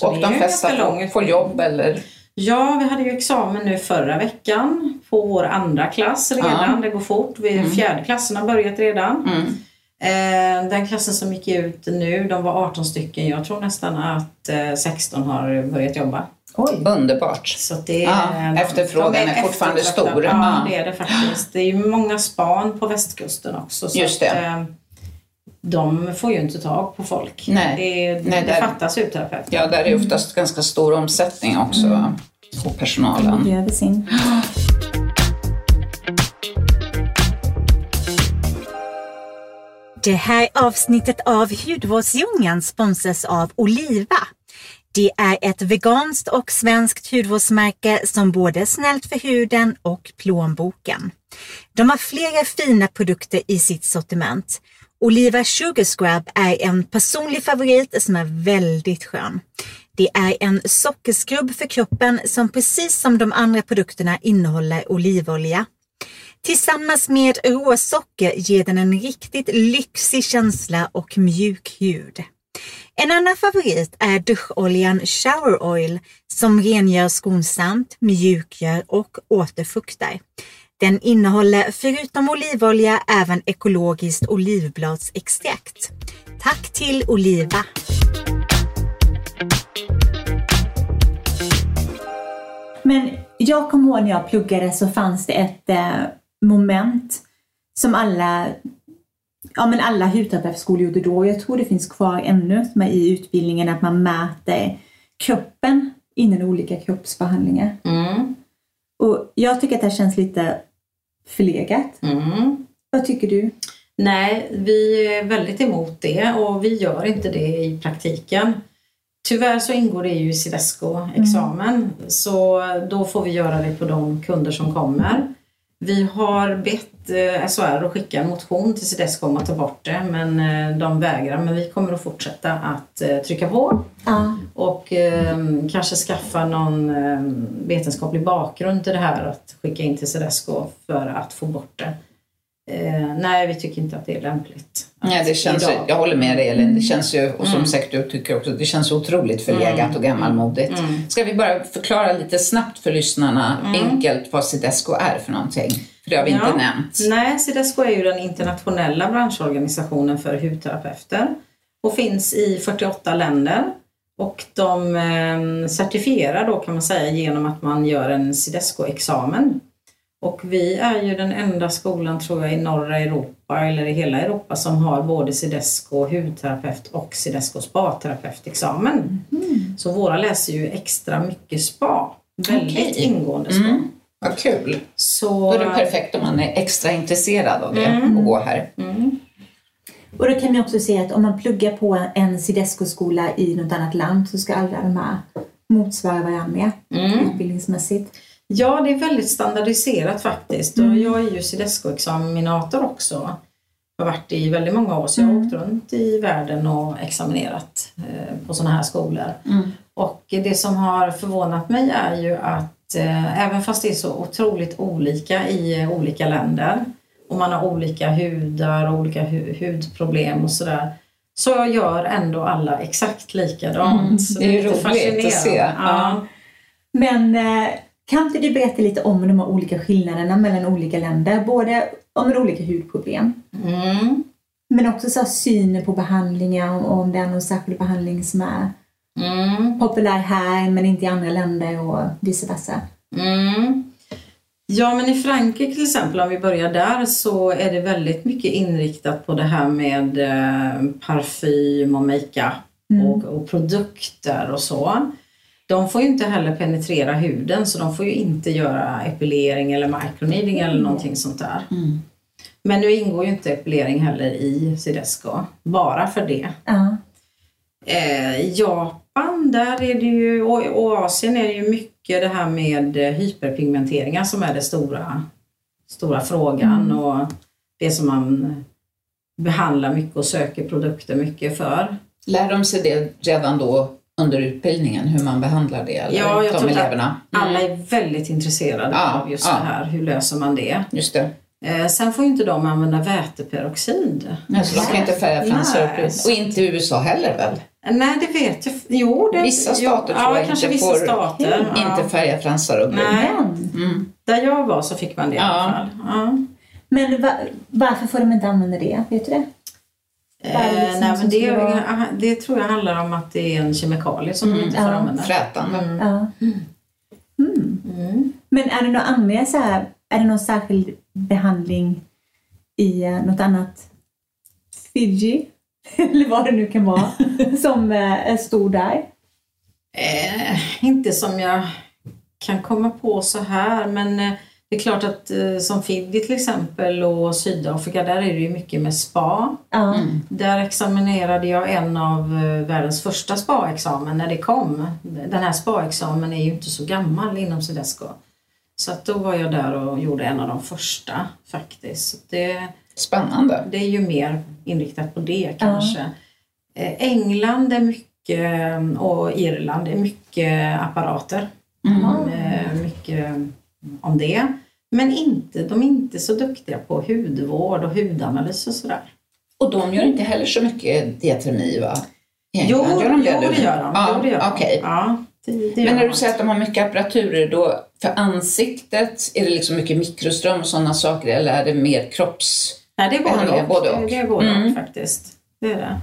[0.00, 2.00] Så Och är de flesta får, får jobb eller?
[2.34, 6.50] Ja, vi hade ju examen nu förra veckan på vår andra klass redan.
[6.74, 6.78] Ja.
[6.82, 7.34] Det går fort.
[7.38, 9.28] Vi fjärde klassen har börjat redan.
[9.28, 9.46] Mm.
[10.02, 13.28] Eh, den klassen som gick ut nu, de var 18 stycken.
[13.28, 16.26] Jag tror nästan att eh, 16 har börjat jobba.
[16.56, 16.82] Oj.
[16.86, 17.48] Underbart.
[17.48, 20.10] Så det Ja, är, efterfrågan de är fortfarande eftertraktade.
[20.10, 20.24] stor.
[20.24, 20.30] Ja,
[20.64, 20.70] Ja.
[20.70, 21.52] det är det faktiskt.
[21.52, 23.88] Det är ju många span på västkusten också.
[23.88, 24.30] Så Just det.
[24.30, 24.64] Att, eh,
[25.66, 27.44] de får ju inte tag på folk.
[27.48, 27.76] Nej.
[27.76, 29.48] Det, Nej, det där- fattas utterapeuter.
[29.56, 32.12] Ja, där är oftast ganska stor omsättning också Mm.
[32.64, 33.30] på personalen.
[33.30, 34.08] De behöver sin.
[40.02, 44.16] Det här avsnittet av Hudvårdsdjungeln sponsras av Oliva.
[44.92, 51.10] Det är ett veganskt och svenskt hudvårdsmärke som både är snällt för huden och plånboken.
[51.76, 54.60] De har flera fina produkter i sitt sortiment.
[55.04, 59.40] Oliva Sugar Scrub är en personlig favorit som är väldigt skön.
[59.96, 65.66] Det är en sockerskrubb för kroppen som precis som de andra produkterna innehåller olivolja.
[66.42, 72.22] Tillsammans med råsocker ger den en riktigt lyxig känsla och mjuk hud.
[72.96, 76.00] En annan favorit är duscholjan Shower Oil
[76.32, 80.20] som rengör skonsamt, mjukgör och återfuktar.
[80.84, 85.92] Den innehåller förutom olivolja även ekologiskt olivbladsextrakt.
[86.40, 87.58] Tack till Oliva!
[92.82, 95.92] Men jag kommer ihåg när jag pluggade så fanns det ett eh,
[96.42, 97.22] moment
[97.80, 98.46] som alla,
[99.54, 101.26] ja, men alla hudterapeutskolor gjorde då.
[101.26, 104.78] Jag tror det finns kvar ännu med i utbildningen att man mäter
[105.16, 107.76] kroppen innan olika kroppsbehandlingar.
[107.84, 108.34] Mm.
[108.98, 110.60] Och jag tycker att det här känns lite
[111.26, 112.02] förlegat.
[112.02, 112.66] Mm.
[112.90, 113.50] Vad tycker du?
[113.98, 118.52] Nej, vi är väldigt emot det och vi gör inte det i praktiken.
[119.28, 124.22] Tyvärr så ingår det ju i Cedesco-examen så då får vi göra det på de
[124.22, 125.34] kunder som kommer.
[125.78, 129.78] Vi har bett eh, SHR att skicka en motion till Cedesco om att ta bort
[129.82, 131.38] det men eh, de vägrar.
[131.38, 134.36] Men vi kommer att fortsätta att eh, trycka på Ja.
[134.54, 135.36] och eh,
[135.72, 137.20] kanske skaffa någon eh,
[137.66, 141.92] vetenskaplig bakgrund till det här att skicka in till Cedesco för att få bort det.
[142.70, 144.86] Eh, nej, vi tycker inte att det är lämpligt.
[145.04, 146.74] Nej, det känns, idag- jag håller med dig Elin.
[146.74, 147.66] Det känns ju, och som Mm.
[147.66, 150.78] säkert du tycker också, det känns otroligt förlegat och gammalmodigt.
[150.78, 151.08] Mm.
[151.08, 153.88] Ska vi bara förklara lite snabbt för lyssnarna Mm.
[153.90, 155.70] enkelt vad Cedesco är för någonting?
[156.04, 156.36] För det har vi Ja.
[156.36, 156.98] inte nämnt.
[157.08, 161.28] Nej, Cedesco är ju den internationella branschorganisationen för hudterapeuter
[161.86, 163.64] och finns i 48 länder.
[164.18, 169.60] Och de eh, certifierar då kan man säga genom att man gör en Cedesco-examen.
[170.24, 174.20] Och vi är ju den enda skolan tror jag i norra Europa eller i hela
[174.20, 179.24] Europa som har både Cedesco hudterapeut och Cedesco spa-terapeutexamen.
[179.76, 182.16] Så våra läser ju extra mycket spa.
[182.48, 182.94] Väldigt Okej.
[183.04, 183.64] ingående spa.
[183.64, 183.88] Mm.
[184.18, 184.80] Vad kul.
[184.96, 188.18] Så, Då är det perfekt om man är extra intresserad av det Mm.
[188.18, 188.70] och gå här.
[188.76, 189.10] Mm.
[190.18, 193.72] Och då kan man också säga att om man pluggar på en Cedesco-skola i något
[193.72, 195.18] annat land så ska alla de här
[195.68, 197.18] motsvara varandra Mm.
[197.30, 198.12] utbildningsmässigt.
[198.46, 200.78] Ja, det är väldigt standardiserat faktiskt.
[200.78, 203.36] Och jag är ju Cedesco-examinator också.
[203.96, 207.00] Jag har varit i väldigt många år så jag har åkt runt i världen och
[207.00, 209.32] examinerat eh, på sådana här skolor.
[209.46, 209.72] Mm.
[209.94, 214.14] Och det som har förvånat mig är ju att eh, även fast det är så
[214.14, 216.84] otroligt olika i eh, olika länder
[217.28, 220.92] och man har olika hudar och olika hu- hudproblem och sådär
[221.34, 224.20] så gör ändå alla exakt likadant.
[224.30, 225.56] Mm, det är lite roligt att se.
[225.78, 226.26] Ja.
[226.92, 227.68] Men eh,
[228.06, 231.44] kan inte du berätta lite om de här olika skillnaderna mellan olika länder?
[231.44, 233.32] Både om de olika hudproblem
[233.64, 234.24] Mm.
[234.74, 238.68] men också så synen på behandlingar och om det är någon särskild behandling som är
[239.20, 239.78] Mm.
[239.78, 242.80] populär här men inte i andra länder och vice versa.
[243.16, 243.92] Mm.
[244.66, 248.52] Ja, men i Frankrike till exempel, om vi börjar där, så är det väldigt mycket
[248.52, 252.52] inriktat på det här med eh, parfym och makeup
[252.90, 253.06] Mm.
[253.06, 255.10] och, och produkter och så.
[255.66, 259.86] De får ju inte heller penetrera huden så de får ju inte göra epilering eller
[259.86, 261.62] microneedling eller någonting sånt där.
[261.70, 262.00] Mm.
[262.62, 266.48] Men nu ingår ju inte epilering heller i Cedesco, bara för det.
[266.64, 266.96] Ja.
[267.86, 272.50] Eh, Japan, där är det ju, och, och Asien är det ju mycket det här
[272.50, 275.22] med hyperpigmenteringar som är det stora,
[275.90, 277.32] stora frågan och
[277.78, 278.64] det som man
[279.42, 281.96] behandlar mycket och söker produkter mycket för.
[282.26, 285.96] Lär de sig det redan då under utbildningen, hur man behandlar det?
[285.96, 286.18] Eller?
[286.18, 287.16] Ja, jag de tror att eleverna?
[287.32, 289.52] Alla är väldigt intresserade Ja, av just ja.
[289.60, 290.84] det här, hur löser man det?
[290.92, 291.30] Just det.
[291.64, 294.36] Eh, sen får ju inte de använda väteperoxid.
[294.46, 296.10] Nej, så de kan inte färga fransar Nej.
[296.24, 297.60] och inte i USA heller väl?
[297.90, 298.74] Nej, det vet jag.
[298.88, 301.66] Jo, det, Vissa stater jo, tror jag ja, kanske inte vissa får stater.
[301.76, 301.90] ja.
[301.98, 303.30] Inte färga fransar och Nej.
[303.38, 304.12] Men, Mm.
[304.26, 305.44] Där jag var så fick man det i Ja.
[305.44, 305.88] alla fall.
[306.06, 306.38] Ja.
[306.88, 307.30] men va,
[307.70, 309.02] varför får de inte använda det?
[309.10, 309.36] Vet du det?
[309.36, 313.32] Eh, Vad är det liksom nej, men det, vara- det tror jag handlar om att
[313.32, 314.60] det är en kemikalie som Mm.
[314.60, 314.94] de inte får Ja.
[314.94, 315.22] använda.
[315.22, 315.78] Frätande.
[315.78, 315.98] Mm.
[316.08, 316.26] Ja.
[316.40, 316.60] Mm.
[317.98, 318.32] Mm.
[318.48, 322.00] Men är det några andra så här, är det någon särskild behandling
[322.76, 323.90] i eh, något annat
[324.92, 325.46] Fiji?
[325.96, 327.10] Eller vad det nu kan vara,
[327.62, 329.04] som eh, är stor där?
[329.96, 331.62] Eh, inte som jag
[332.38, 334.32] kan komma på så här, men eh,
[334.70, 338.50] det är klart att eh, som Fiji till exempel och Sydafrika, där är det ju
[338.50, 339.56] mycket med spa.
[339.70, 340.20] Mm.
[340.28, 344.86] Där examinerade jag en av eh, världens första spa-examen när det kom.
[345.02, 348.04] Den här spa-examen är ju inte så gammal inom Cedesco.
[348.76, 352.30] Så att då var jag där och gjorde en av de första faktiskt.
[352.30, 353.64] Det, Spännande.
[353.70, 356.00] det är ju mer inriktat på det kanske.
[356.74, 361.48] Eh, England är mycket, och Irland är mycket apparater.
[361.88, 362.82] Mm.
[362.82, 363.36] Mycket
[364.00, 364.46] om det.
[364.90, 369.00] Men inte, de är inte så duktiga på hudvård och hudanalys och sådär.
[369.58, 371.94] Och de gör inte heller så mycket diatermi va?
[372.58, 373.92] I Jo, gör de det jo, det gör de.
[373.94, 374.52] Ja, jo, gör de.
[374.54, 374.80] okej.
[374.82, 376.08] Ja, det, det Men när de.
[376.08, 380.60] du säger att de har mycket apparaturer, då för ansiktet, är det liksom mycket mikroström
[380.60, 382.74] och sådana saker eller är det mer kropps...
[382.98, 383.68] Nej, det är både och.
[383.68, 384.06] både och.
[384.10, 384.74] Det, är både Mm.
[384.74, 385.26] faktiskt.
[385.60, 386.00] Det är det.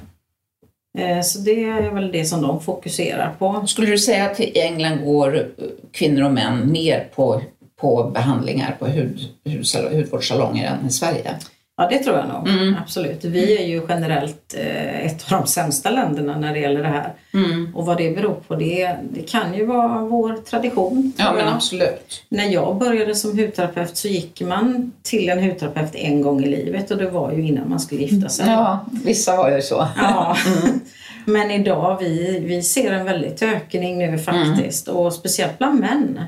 [1.04, 3.68] Eh, Så det är väl det som de fokuserar på.
[3.68, 5.48] Skulle du säga att i England går
[5.92, 7.42] kvinnor och män mer på,
[7.82, 11.36] på behandlingar på hud, hudsal- hudvårdssalonger än i Sverige?
[11.78, 12.48] Ja, det tror jag nog.
[12.48, 12.76] Mm.
[12.82, 13.26] Absolut.
[13.26, 17.14] Vi är ju generellt eh, ett av de sämsta länderna när det gäller det här.
[17.34, 17.76] Mm.
[17.76, 21.14] Och vad det beror på, det, det kan ju vara vår tradition.
[21.18, 21.54] Ja, men jag.
[21.54, 22.24] absolut.
[22.30, 26.92] När jag började som hudterapeut så gick man till en hudterapeut en gång i livet
[26.92, 28.46] och det var ju innan man skulle gifta sig.
[28.50, 29.88] Ja, vissa var ju så.
[29.98, 30.38] Ja.
[31.26, 36.20] Men idag, vi, vi ser en väldigt ökning nu faktiskt och speciellt bland män.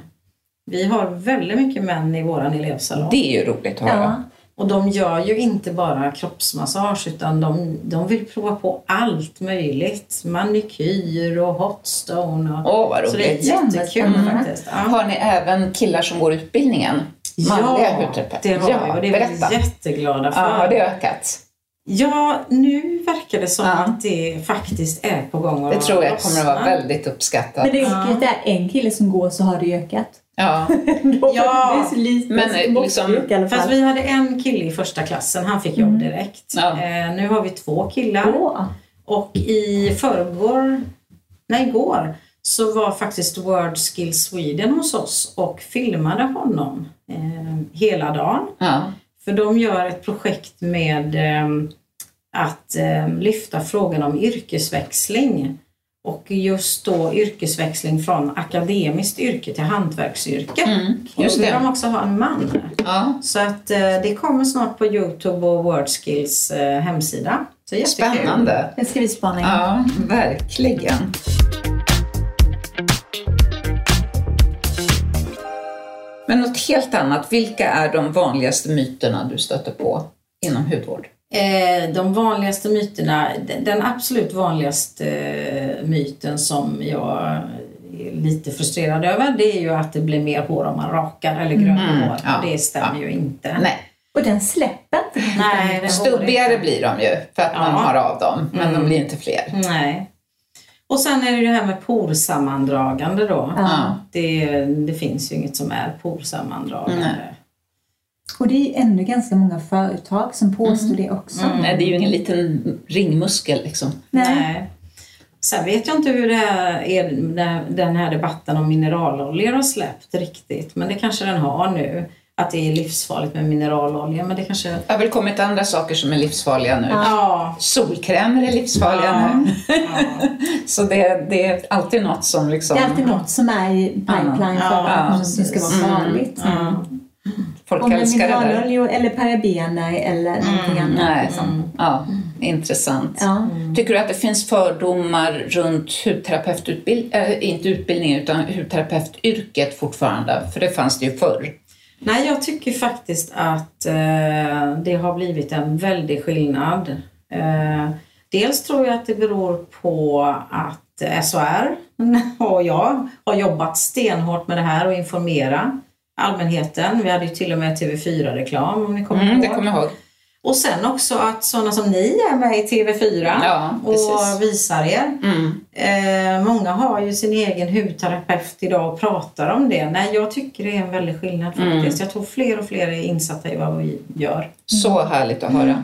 [0.71, 3.10] Vi har väldigt mycket män i våran elevsalong.
[3.12, 4.02] Det är ju roligt att höra.
[4.04, 4.23] Ja.
[4.56, 10.21] Och de gör ju inte bara kroppsmassage utan de, de vill prova på allt möjligt.
[10.26, 12.63] Manikyr och hotstone.
[12.65, 13.45] Och, Åh, vad så det är roligt.
[13.76, 14.30] jättekul Mm.
[14.38, 14.63] faktiskt.
[14.71, 14.89] Ja.
[14.89, 16.95] Har ni även killar som går utbildningen?
[17.49, 17.97] Manliga Ja,
[18.41, 19.47] det har vi och det är berätta.
[19.49, 20.41] vi jätteglada för.
[20.41, 21.39] Ja, har det ökat?
[21.86, 23.71] Ja, nu verkar det som Ja.
[23.73, 27.63] att det faktiskt är på gång Det tror jag kommer att vara väldigt uppskattat.
[27.63, 27.86] Men det är
[28.45, 30.08] är en kille som går så har det ökat.
[30.36, 30.67] Ja.
[31.34, 32.34] Ja, det är så lite.
[32.34, 36.00] men, så måste liksom- Fast vi hade en kille i första klassen, han fick jobb
[36.00, 36.54] direkt.
[36.56, 36.69] Ja.
[36.72, 38.34] Eh, nu har vi två killar.
[38.38, 38.65] Åh.
[39.06, 40.82] Och i förrgår,
[41.50, 48.12] nej igår, så var faktiskt World Skill Sweden hos oss och filmade honom eh, hela
[48.12, 48.48] dagen.
[48.58, 48.84] Ja.
[49.26, 51.50] För de gör ett projekt med eh,
[52.36, 55.58] att eh, lyfta frågan om yrkesväxling.
[56.06, 60.62] Och just då yrkesväxling från akademiskt yrke till hantverksyrke.
[60.63, 62.52] Mm, Och just då vill de också ha en man.
[62.86, 63.20] Ja.
[63.24, 67.46] Så att eh, det kommer snart på Youtube och WordSkills eh, hemsida.
[67.70, 68.13] Så jättekul.
[68.16, 68.74] Spännande.
[68.78, 69.46] Det ska vi spana in.
[69.46, 71.13] Ja, verkligen.
[76.28, 77.28] Men något helt annat.
[77.30, 80.04] Vilka är de vanligaste myterna du stöter på
[80.46, 81.08] inom hudvård?
[81.34, 87.22] Eh, de vanligaste myterna, den- den absolut vanligaste eh, myten som jag
[88.00, 91.36] är lite frustrerad över, det är ju att det blir mer hår om man rakar
[91.39, 92.17] eller gröna Mm, hår.
[92.26, 93.58] ja, Och det stämmer ju inte.
[93.62, 93.78] Nej,
[94.15, 95.30] Och den släpper inte.
[95.38, 97.78] Nej, det stubbigare blir de ju för att man Ja.
[97.78, 98.82] har av dem, men Mm.
[98.82, 99.41] de blir inte fler.
[99.54, 100.10] Nej.
[100.88, 103.54] Och sen är det ju det här med porsammandragande då.
[103.58, 103.96] Ja.
[104.12, 107.00] Det, det finns ju inget som är porsammandragande.
[107.06, 107.34] Nej.
[108.39, 111.45] Och det är ju ändå ganska många företag som påstår det också.
[111.45, 111.59] Mm.
[111.59, 113.91] Nej, det är ju ingen liten ringmuskel liksom.
[114.12, 114.36] Nej.
[114.36, 114.69] Nej.
[115.41, 117.12] Sen vet jag inte hur det här är,
[117.69, 120.75] den här debatten om mineraloljor har släppt riktigt.
[120.75, 122.05] Men det kanske den har nu.
[122.36, 124.23] Att det är livsfarligt med mineralolja.
[124.23, 124.69] Men det kanske...
[124.69, 126.88] Det har väl kommit andra saker som är livsfarliga nu.
[126.91, 127.55] Ja.
[127.59, 129.38] Solkrämer är livsfarliga Ja.
[129.38, 129.51] nu.
[129.67, 130.27] ja.
[130.65, 133.89] Så det, det är alltid något som liksom Det är alltid något som är i
[133.89, 135.89] pipeline Ja, för ja, att det ska vara Mm.
[136.05, 136.41] farligt.
[136.43, 136.86] Ja.
[137.65, 138.39] Folk Om älskar det där.
[138.39, 140.99] mineraloljor eller parabener eller någonting annat.
[140.99, 141.25] Nej.
[141.25, 141.63] Liksom.
[141.77, 142.07] Ja,
[142.39, 143.17] intressant.
[143.21, 143.47] Ja.
[143.75, 150.41] Tycker du att det finns fördomar runt hudterapeututbildning, äh, inte utbildning utan hudterapeutyrket fortfarande?
[150.53, 151.53] För det fanns det ju förr.
[151.99, 156.89] Nej, jag tycker faktiskt att eh, det har blivit en väldig skillnad.
[157.33, 157.89] Eh,
[158.31, 160.79] dels tror jag att det beror på att
[161.31, 161.75] SHR
[162.43, 165.79] och jag har jobbat stenhårt med det här och informera
[166.21, 167.02] allmänheten.
[167.04, 169.56] Vi hade ju till och med TV4-reklam om ni kommer Mm, det ihåg.
[169.56, 169.89] kommer jag ihåg.
[170.45, 175.17] Och sen också att sådana som ni är med i TV4 Ja, och visar er.
[175.23, 175.54] Mm.
[175.73, 179.89] Eh, många har ju sin egen hudterapeut idag och pratar om det.
[179.89, 181.71] Nej, jag tycker det är en väldig skillnad Mm.
[181.82, 181.99] faktiskt.
[181.99, 184.52] Jag tror fler och fler är insatta i vad vi gör.
[184.65, 185.84] Så härligt att höra.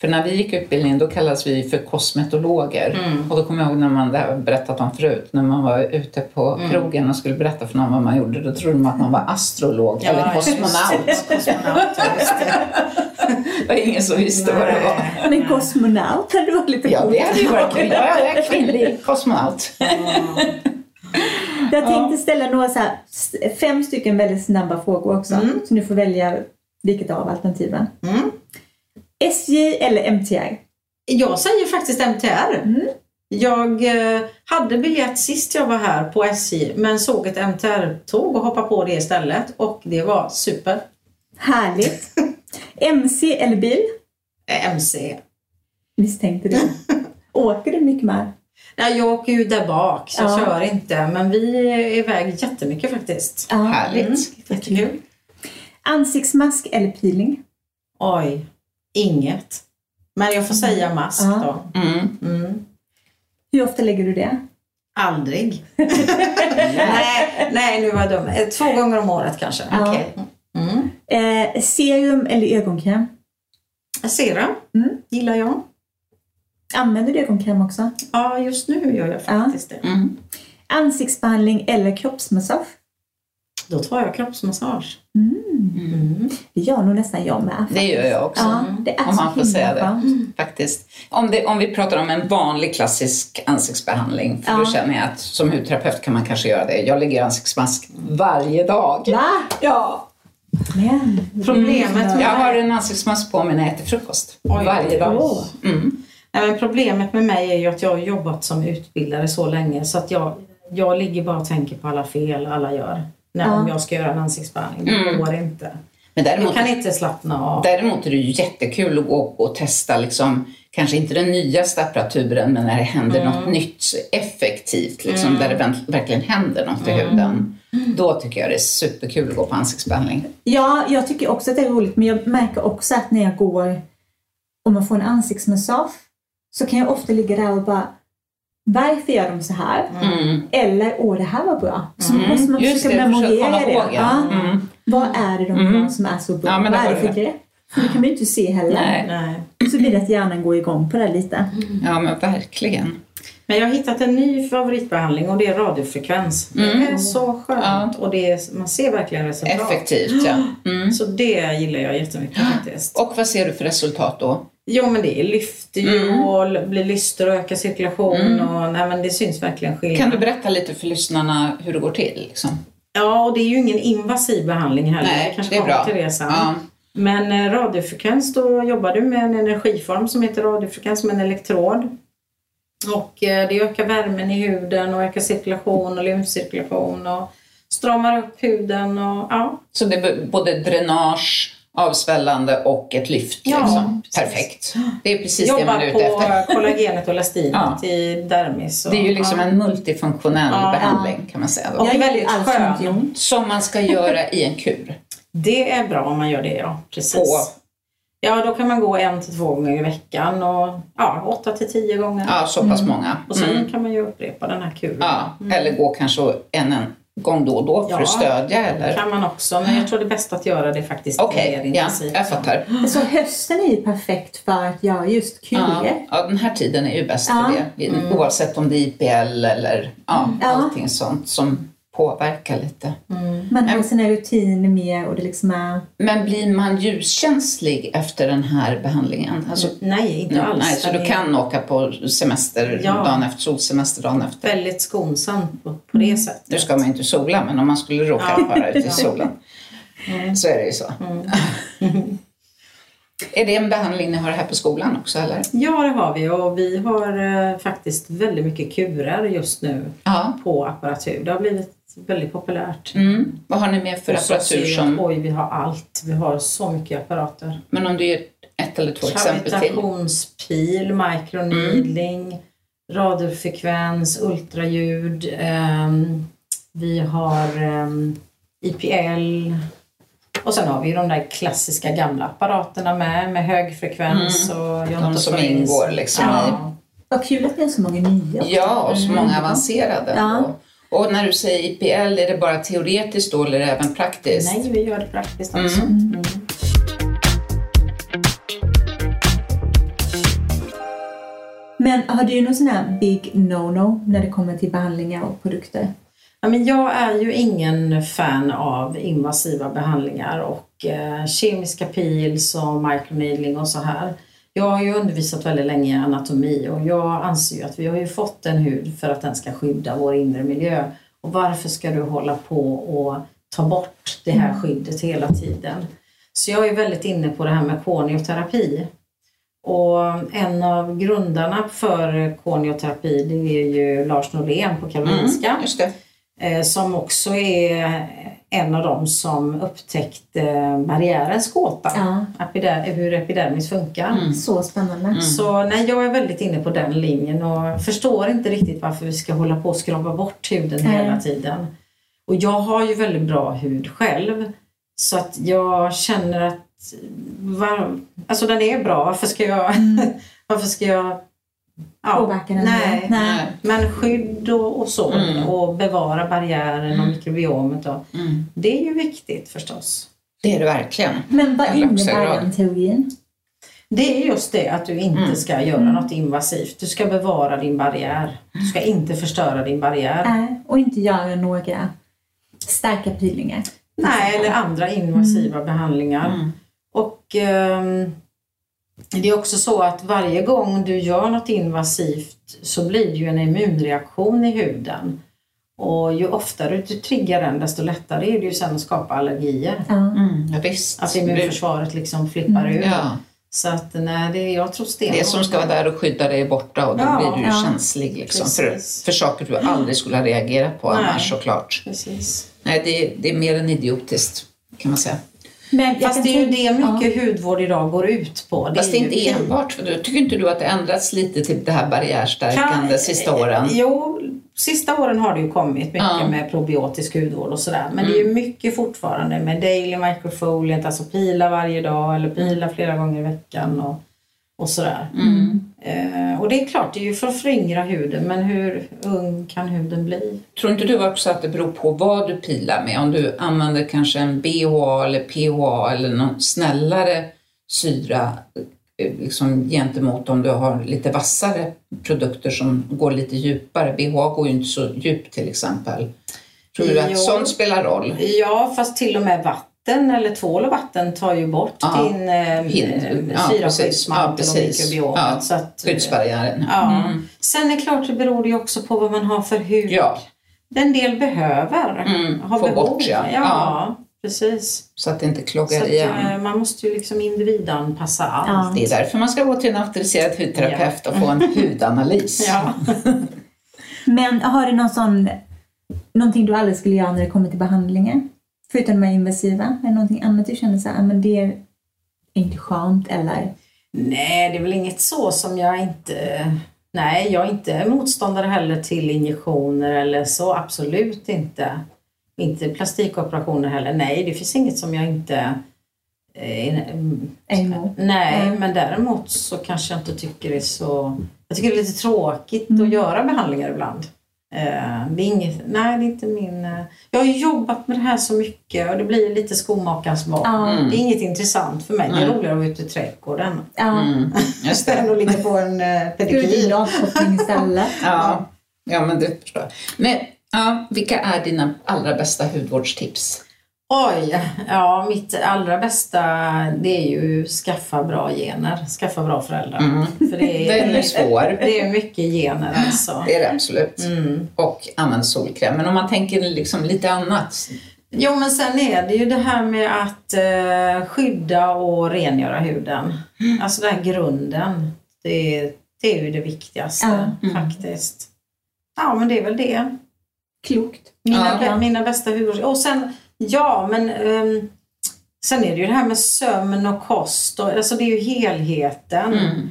[0.00, 2.90] För när vi gick utbildningen då kallades vi för kosmetologer.
[3.06, 3.30] Mm.
[3.30, 5.78] Och då kommer jag ihåg när man, det har berättat om förut, när man var
[5.78, 6.70] ute på Mm.
[6.70, 9.24] krogen och skulle berätta för någon vad man gjorde, då trodde man att man var
[9.28, 11.36] astrolog eller just det.
[11.36, 11.96] kosmonaut.
[11.96, 12.64] Ja, just det.
[13.60, 14.96] Det var ingen som visste vad det var.
[14.98, 15.30] Nej.
[15.30, 17.12] Men kosmonaut hade varit lite Ja, coolt.
[17.12, 17.88] det hade ju varit kul.
[17.92, 19.72] Ja, jag är kvinnlig kosmonaut.
[21.72, 22.90] Jag tänkte ställa några så här,
[23.60, 25.34] fem stycken väldigt snabba frågor också.
[25.34, 25.60] Mm.
[25.68, 26.36] Så ni får välja
[26.82, 27.86] vilket av alternativen.
[29.24, 30.56] SJ eller MTR?
[31.06, 32.54] Jag säger faktiskt MTR.
[32.64, 32.88] Mm.
[33.28, 38.42] Jag eh, hade biljett sist jag var här på SJ men såg ett MTR-tåg och
[38.44, 40.80] hoppade på det istället och det var super.
[41.36, 42.10] Härligt.
[42.76, 43.80] MC eller bil?
[44.50, 45.16] Eh, MC.
[45.96, 46.60] Misstänkte det.
[47.32, 48.32] Åker du mycket med?
[48.76, 50.38] Nej, jag åker ju där bak så jag Ja.
[50.38, 53.46] kör inte men vi är iväg jättemycket faktiskt.
[53.50, 53.56] Ja.
[53.56, 54.06] Härligt.
[54.06, 55.00] Mm, jättekul.
[55.82, 57.42] Ansiktsmask eller peeling?
[57.98, 58.46] Oj,
[58.94, 59.60] inget.
[60.16, 61.62] Men jag får säga mask Ja.
[61.74, 61.80] då.
[61.80, 62.18] Mm.
[62.22, 62.64] Mm.
[63.52, 64.38] Hur ofta lägger du det?
[65.00, 65.64] Aldrig.
[65.76, 68.26] nej, nej, nu var jag dum.
[68.28, 69.64] Eh, Två gånger om året kanske.
[69.70, 69.88] Ja.
[69.90, 70.14] Okej.
[70.56, 70.90] Mm.
[71.54, 73.06] Eh, serum eller ögonkräm?
[74.08, 74.88] Serum Mm.
[75.10, 75.62] gillar jag.
[76.74, 77.90] Använder du ögonkräm också?
[78.12, 79.76] Ja, just nu gör jag faktiskt det.
[79.88, 80.16] Mm.
[80.66, 82.66] Ansiktsbehandling eller kroppsmassage?
[83.66, 84.98] Då tar jag kroppsmassage.
[85.14, 85.34] Mm.
[85.76, 86.30] Mm.
[86.54, 87.66] Det gör nog nästan jag med.
[87.70, 88.44] Det gör jag också.
[88.44, 89.80] Ja, det är Om man får säga det.
[89.80, 90.36] skönt.
[90.36, 90.88] Faktiskt.
[91.10, 94.66] Om, det, om vi pratar om en vanlig klassisk ansiktsbehandling, för då Ja.
[94.66, 96.80] känner jag att som hudterapeut kan man kanske göra det.
[96.82, 99.04] Jag lägger ansiktsmask varje dag.
[99.12, 99.24] Va?
[99.60, 100.08] Ja.
[100.76, 104.38] Men, Problemet med- Jag har en ansiktsmask på mig när jag äter frukost.
[104.42, 104.64] Oj.
[104.64, 105.44] varje dag.
[105.64, 105.96] Mm.
[106.32, 109.84] Nej, men problemet med mig är ju att jag har jobbat som utbildare så länge
[109.84, 110.34] så att jag,
[110.70, 113.02] jag ligger bara och tänker på alla fel alla gör.
[113.34, 113.52] När Ja.
[113.60, 114.84] om jag ska göra en ansiktsbehandling.
[114.84, 115.18] Det Mm.
[115.24, 115.76] går inte.
[116.16, 117.62] Men Jag däremot, kan inte slappna av.
[117.62, 122.52] däremot är det ju jättekul att gå och testa, liksom, kanske inte den nyaste apparaturen,
[122.52, 123.32] men när det händer Mm.
[123.32, 127.58] något nytt effektivt, liksom, där det verkligen händer något i huden.
[127.96, 130.24] Då tycker jag det är superkul att gå på ansiktsbehandling.
[130.44, 133.36] Ja, jag tycker också att det är roligt, men jag märker också att när jag
[133.36, 133.80] går,
[134.64, 135.90] om man får en ansiktsmassage,
[136.56, 137.88] så kan jag ofta ligga där och bara,
[138.64, 139.84] varför gör de så här?
[140.02, 140.42] Mm.
[140.50, 141.86] Eller, åh det här var bra.
[141.98, 142.28] Så Mm.
[142.30, 143.72] måste man Just försöka det, försöka memorera komma det.
[143.72, 144.24] ihåg, ja.
[144.30, 144.40] Ja.
[144.40, 144.68] Mm.
[144.84, 145.90] Vad är det de Mm.
[145.90, 146.50] som är så bra?
[146.50, 147.34] Ja, men det Vad är det för du grepp?
[147.74, 148.74] För det kan man ju inte se heller.
[148.74, 149.04] Nej.
[149.60, 149.70] Nej.
[149.70, 151.44] Så blir det att hjärnan går igång på det lite.
[151.84, 152.96] Ja, men verkligen.
[153.46, 156.48] Men jag har hittat en ny favoritbehandling och det är radiofrekvens.
[156.48, 156.94] Det Mm.
[156.94, 159.60] är så skönt och det är, man ser verkligen resultat.
[159.72, 160.36] Effektivt, ja.
[160.70, 160.92] Mm.
[160.92, 162.98] Så det gillar jag jättemycket faktiskt.
[163.00, 164.46] Och vad ser du för resultat då?
[164.70, 166.70] Jo men det lyfter ju Mm.
[166.70, 168.48] blir lyster och ökar cirkulation Mm.
[168.48, 169.98] och nej, men det syns verkligen skillnad.
[169.98, 172.26] Kan du berätta lite för lyssnarna hur det går till?
[172.28, 172.50] Liksom?
[172.92, 175.08] Ja och det är ju ingen invasiv behandling heller.
[175.08, 175.84] Nej, kanske det är bra.
[175.84, 176.26] till det sen.
[176.30, 176.54] Ja.
[176.92, 181.96] Men eh, radiofrekvens, då jobbar du med en energiform som heter radiofrekvens med en elektrod.
[182.94, 187.32] Och eh, det ökar värmen i huden och ökar cirkulation och lymfcirkulation och
[187.74, 189.60] stramar upp huden och ja.
[189.72, 193.40] Så det är både dränage, avsvällande och ett lyft.
[193.46, 194.02] Ja, liksom.
[194.16, 194.74] Perfekt.
[195.02, 196.54] Det är precis det man Jobbar är på ute efter.
[196.54, 197.52] kollagenet och elastinet
[197.82, 197.88] Ja.
[197.88, 198.84] i dermis.
[198.86, 199.44] och- Det är ju liksom ja.
[199.44, 200.70] en multifunktionell Ja.
[200.72, 201.70] behandling kan man säga.
[201.74, 201.80] Då.
[201.80, 204.98] Och Jag väldigt gillar allt som man ska göra i en kur.
[205.32, 206.80] Det är bra om man gör det, ja.
[206.94, 207.14] Precis.
[207.14, 207.24] På,
[208.20, 211.72] Ja, då kan man gå en till två gånger i veckan och ja, åtta till
[211.72, 212.26] tio gånger.
[212.28, 213.16] ja, så pass många.
[213.28, 213.70] Och sen Mm.
[213.70, 214.96] kan man ju upprepa den här kuren.
[215.00, 216.22] Ja, eller gå kanske
[216.52, 216.82] en, en
[217.20, 218.02] gång då och då för Ja.
[218.02, 218.92] att stödja Det eller?
[218.96, 221.58] kan man också, men jag tror det är bäst att göra det faktiskt Okej, mer
[221.58, 222.12] ja, intensivt.
[222.14, 222.86] jag fattar.
[222.88, 226.06] Så hösten är ju perfekt för att göra just Ja, kurer.
[226.10, 227.50] ja, den här tiden är ju bäst Ja.
[227.52, 228.14] för det.
[228.16, 230.46] Oavsett om det är IPL eller ja, Ja.
[230.48, 232.92] allting sånt som påverkar lite.
[233.10, 233.48] Mm.
[233.50, 235.80] Man har sina rutiner mer och det liksom är...
[235.98, 239.46] Men blir man ljuskänslig efter den här behandlingen?
[239.50, 240.64] Alltså, Nej, inte alls.
[240.64, 242.92] nej, så du kan åka på semester Ja.
[242.92, 244.48] dagen efter, solsemester dagen efter?
[244.48, 246.42] väldigt skonsam på, på det sättet.
[246.48, 248.44] Nu ska man inte sola, men om man skulle råka Ja.
[248.48, 249.28] vara ute i solen
[250.08, 250.36] Mm.
[250.36, 250.92] så är det ju så.
[251.00, 251.28] Mm.
[253.32, 255.42] Är det en behandling ni har här på skolan också eller?
[255.52, 257.18] Ja, det har vi och vi har
[257.52, 260.38] eh, faktiskt väldigt mycket kurer just nu Ja.
[260.44, 261.24] på apparatur.
[261.24, 262.94] Det har blivit väldigt populärt.
[262.94, 263.38] Mm.
[263.46, 265.00] Vad har ni mer för Och apparatur som...
[265.00, 266.02] Oj, vi har allt.
[266.06, 267.60] Vi har så mycket apparater.
[267.70, 268.20] Men om du ger
[268.56, 269.60] ett eller två exempel till.
[269.60, 272.38] Gravitationspil, microneedling,
[272.92, 275.34] radiofrekvens, ultraljud.
[275.38, 276.26] ehm,
[276.72, 278.16] vi har ehm,
[278.64, 279.52] IPL.
[280.44, 285.02] Och sen har vi ju de där klassiska gamla apparaterna med, med högfrekvens och Mm.
[285.02, 286.28] De som ingår liksom i...
[286.28, 286.74] Ja.
[287.08, 288.44] Vad kul att ni har så många nya.
[288.46, 290.14] Ja, och så många avancerade.
[290.16, 290.54] Ja.
[290.94, 294.56] Och, när du säger IPL, är det bara teoretiskt då eller även praktiskt?
[294.56, 295.66] Nej, vi gör det praktiskt Mm.
[295.66, 295.80] också.
[295.80, 296.22] Mm.
[301.78, 305.88] Men har du någon sån här big no-no när det kommer till behandlingar och produkter?
[306.40, 312.84] Ja, men jag är ju ingen fan av invasiva behandlingar och eh, kemiska pils och
[312.84, 314.14] microneedling och så här.
[314.56, 317.96] Jag har ju undervisat väldigt länge i anatomi och jag anser ju att vi har
[317.96, 320.90] ju fått en hud för att den ska skydda vår inre miljö.
[321.20, 323.16] Och varför ska du hålla på och
[323.56, 325.86] ta bort det här skyddet hela tiden?
[326.32, 328.86] Så jag är väldigt inne på det här med konioterapi.
[329.66, 335.50] Och en av grundarna för konioterapi det är ju Lars Norén på Karolinska.
[335.50, 335.60] Mm.
[336.40, 337.98] Eh, som också är
[338.54, 340.42] en av dem som upptäckte
[340.86, 341.92] barriärens gåta.
[341.96, 344.10] Ja, Epider- hur epidermis funkar.
[344.10, 344.34] Mm.
[344.34, 345.08] så spännande.
[345.08, 345.20] Mm.
[345.20, 349.12] Så nej, jag är väldigt inne på den linjen och förstår inte riktigt varför vi
[349.12, 350.92] ska hålla på och skrapa bort huden Nej.
[351.04, 351.66] hela tiden.
[352.26, 354.52] Och jag har ju väldigt bra hud själv.
[354.96, 356.60] Så att jag känner att
[357.40, 359.74] var, alltså den är bra, varför ska jag,
[360.46, 361.18] varför ska jag
[362.02, 363.06] ja, Påverka den nej.
[363.10, 363.46] nej.
[363.62, 365.48] Men skydd och, och så Mm.
[365.48, 368.46] och bevara barriären och mikrobiomet och, Mm.
[368.54, 370.08] det är ju viktigt förstås.
[370.42, 371.14] Det är det verkligen.
[371.28, 373.10] Men vad innebär den teorin?
[373.90, 375.36] Det är just det att du inte Mm.
[375.36, 376.80] ska göra något invasivt.
[376.80, 378.40] Du ska bevara din barriär.
[378.52, 380.24] Du ska inte förstöra din barriär.
[380.24, 381.88] Nej, och inte göra några
[382.66, 383.62] starka peelingar.
[383.96, 386.28] Nej, eller andra invasiva behandlingar.
[386.34, 386.52] Mm.
[386.94, 388.14] Och ehm,
[389.10, 393.28] det är också så att varje gång du gör något invasivt så blir det ju
[393.28, 395.22] en immunreaktion i huden.
[395.78, 399.84] Och ju oftare du triggar den desto lättare är det ju sen att skapa allergier.
[399.88, 399.94] Ja.
[399.94, 400.46] Mm.
[400.52, 401.02] Ja, visst.
[401.02, 402.82] Att immunförsvaret liksom flippar ur.
[402.82, 403.18] Ja.
[403.50, 405.18] Så att nej, det, jag tror stenhårt.
[405.18, 407.48] Det som ska vara där och skydda dig är borta och då Ja, blir du
[407.50, 407.62] ja.
[407.64, 409.04] känslig liksom, för, Precis.
[409.04, 411.04] för saker du aldrig skulle ha reagerat på Nej.
[411.04, 411.82] annars såklart.
[411.84, 412.50] Precis.
[412.62, 414.44] Nej, det, det är mer än idiotiskt
[414.78, 415.16] kan man säga.
[415.76, 418.68] Men jag Fast det är ju det mycket hudvård idag går ut på.
[418.68, 421.12] Det Fast det är inte ju- enbart, för du, tycker inte du att det ändrats
[421.12, 423.66] lite till det här barriärstärkande Kan- sista åren?
[423.70, 424.20] Jo,
[424.56, 426.28] sista åren har det ju kommit mycket Ja.
[426.28, 427.84] med probiotisk hudvård och sådär.
[427.92, 428.34] Men det är ju Mm.
[428.34, 433.80] mycket fortfarande med daily microfoliant, alltså pila varje dag eller pila flera gånger i veckan
[433.80, 433.94] och,
[434.58, 435.06] och sådär.
[435.14, 435.60] Mm.
[435.80, 439.46] Eh, och det är klart, det är ju för att föryngra huden, men hur ung
[439.46, 440.40] kan huden bli?
[440.60, 443.00] Tror inte du också att det beror på vad du pilar med?
[443.00, 447.24] Om du använder kanske en BHA eller PHA eller någon snällare
[447.70, 448.32] syra
[448.98, 453.94] eh, liksom gentemot om du har lite vassare produkter som går lite djupare.
[453.98, 456.08] BHA går ju inte så djupt till exempel.
[456.76, 457.00] Tror du Jo.
[457.00, 458.14] att sånt spelar roll?
[458.18, 462.02] Ja, fast till och med vatten eller tvål och vatten tar ju bort Ja.
[462.02, 463.46] din eh, Hind- ja,
[464.30, 464.80] och precis.
[464.80, 465.20] mikrobiomet.
[465.34, 465.40] Ja.
[465.40, 466.64] Så att, eh, Skyddsbarriären.
[466.72, 466.92] Ja.
[467.06, 467.28] Mm.
[467.40, 469.90] Sen är det klart, det beror ju också på vad man har för hud.
[469.90, 470.18] Ja.
[470.70, 472.04] Den del behöver.
[472.06, 472.88] Mm, har få behov.
[472.90, 473.24] bort, ja.
[473.32, 473.40] ja.
[473.40, 473.96] Ja.
[474.22, 474.84] precis.
[474.94, 476.26] Så att det inte Så kloggar att, igen.
[476.32, 478.74] eh, man måste ju liksom individanpassa allt.
[478.76, 482.48] Det är därför man ska gå till en auktoriserad hudterapeut och få en hudanalys.
[482.48, 482.72] Ja.
[484.06, 485.28] Men har du någon sån,
[486.14, 488.20] någonting du aldrig skulle göra när det kommer till behandlingar?
[488.74, 489.64] Förutom de här invasiva?
[489.64, 491.52] Är det någonting annat du känner så här, "Ah, men det är
[492.34, 493.54] inte skönt eller?
[493.92, 496.50] Nej, det är väl inget så som jag inte...
[496.92, 500.54] Nej, jag är inte motståndare heller till injektioner eller så.
[500.54, 501.80] Absolut inte.
[502.36, 503.94] Inte plastikoperationer heller.
[503.94, 505.54] Nej, det finns inget som jag inte...
[506.34, 506.78] Eh,
[507.48, 507.92] emot?
[507.96, 508.60] nej, Mm.
[508.60, 511.16] men däremot så kanske jag inte tycker det är så...
[511.48, 512.82] Jag tycker det är lite tråkigt Mm.
[512.82, 514.06] att göra behandlingar ibland.
[514.54, 516.64] Eh, det är inget, nej, det är inte min...
[516.64, 516.80] eh,
[517.10, 520.40] Jag har jobbat med det här så mycket och det blir lite skomakarens barn.
[520.44, 520.70] Ja.
[520.70, 520.90] Mm.
[520.90, 522.10] Det är inget intressant för mig.
[522.14, 523.60] Det är roligare att vara ute i trädgården.
[523.74, 524.00] Ja.
[524.00, 524.32] Mm,
[524.64, 524.92] just det.
[524.92, 526.72] Än att ligga på en eh, du pedikyr.
[526.72, 527.88] avkoppling istället?
[528.04, 528.48] Ja,
[528.90, 529.70] ja men det förstår jag.
[529.96, 530.16] Men
[530.52, 533.43] ja, vilka är dina allra bästa hudvårdstips?
[533.96, 536.20] Oj, ja mitt allra bästa
[536.78, 539.78] det är ju skaffa bra gener, skaffa bra föräldrar.
[539.78, 540.06] Mm.
[540.06, 541.58] För det är, Den är svår.
[541.60, 543.24] Det är mycket gener alltså.
[543.26, 543.98] Det är det absolut.
[544.04, 544.48] Mm.
[544.54, 545.76] Och använd solkräm.
[545.76, 547.68] Men om man tänker liksom lite annat.
[548.10, 553.18] Jo men sen är det ju det här med att eh, skydda och rengöra huden.
[553.62, 554.92] Alltså den här grunden.
[555.22, 555.70] Det,
[556.02, 557.34] det är ju det viktigaste.
[557.42, 557.54] Mm.
[557.54, 558.28] faktiskt.
[558.96, 559.96] Ja men det är väl det.
[560.66, 561.00] Klokt.
[561.24, 561.76] Mina, Ja.
[561.76, 562.60] mina bästa hudvårds...
[562.60, 564.68] Och sen, ja men ehm,
[565.46, 567.60] sen är det ju det här med sömn och kost.
[567.60, 569.32] Och, alltså det är ju helheten.
[569.32, 569.68] Mm.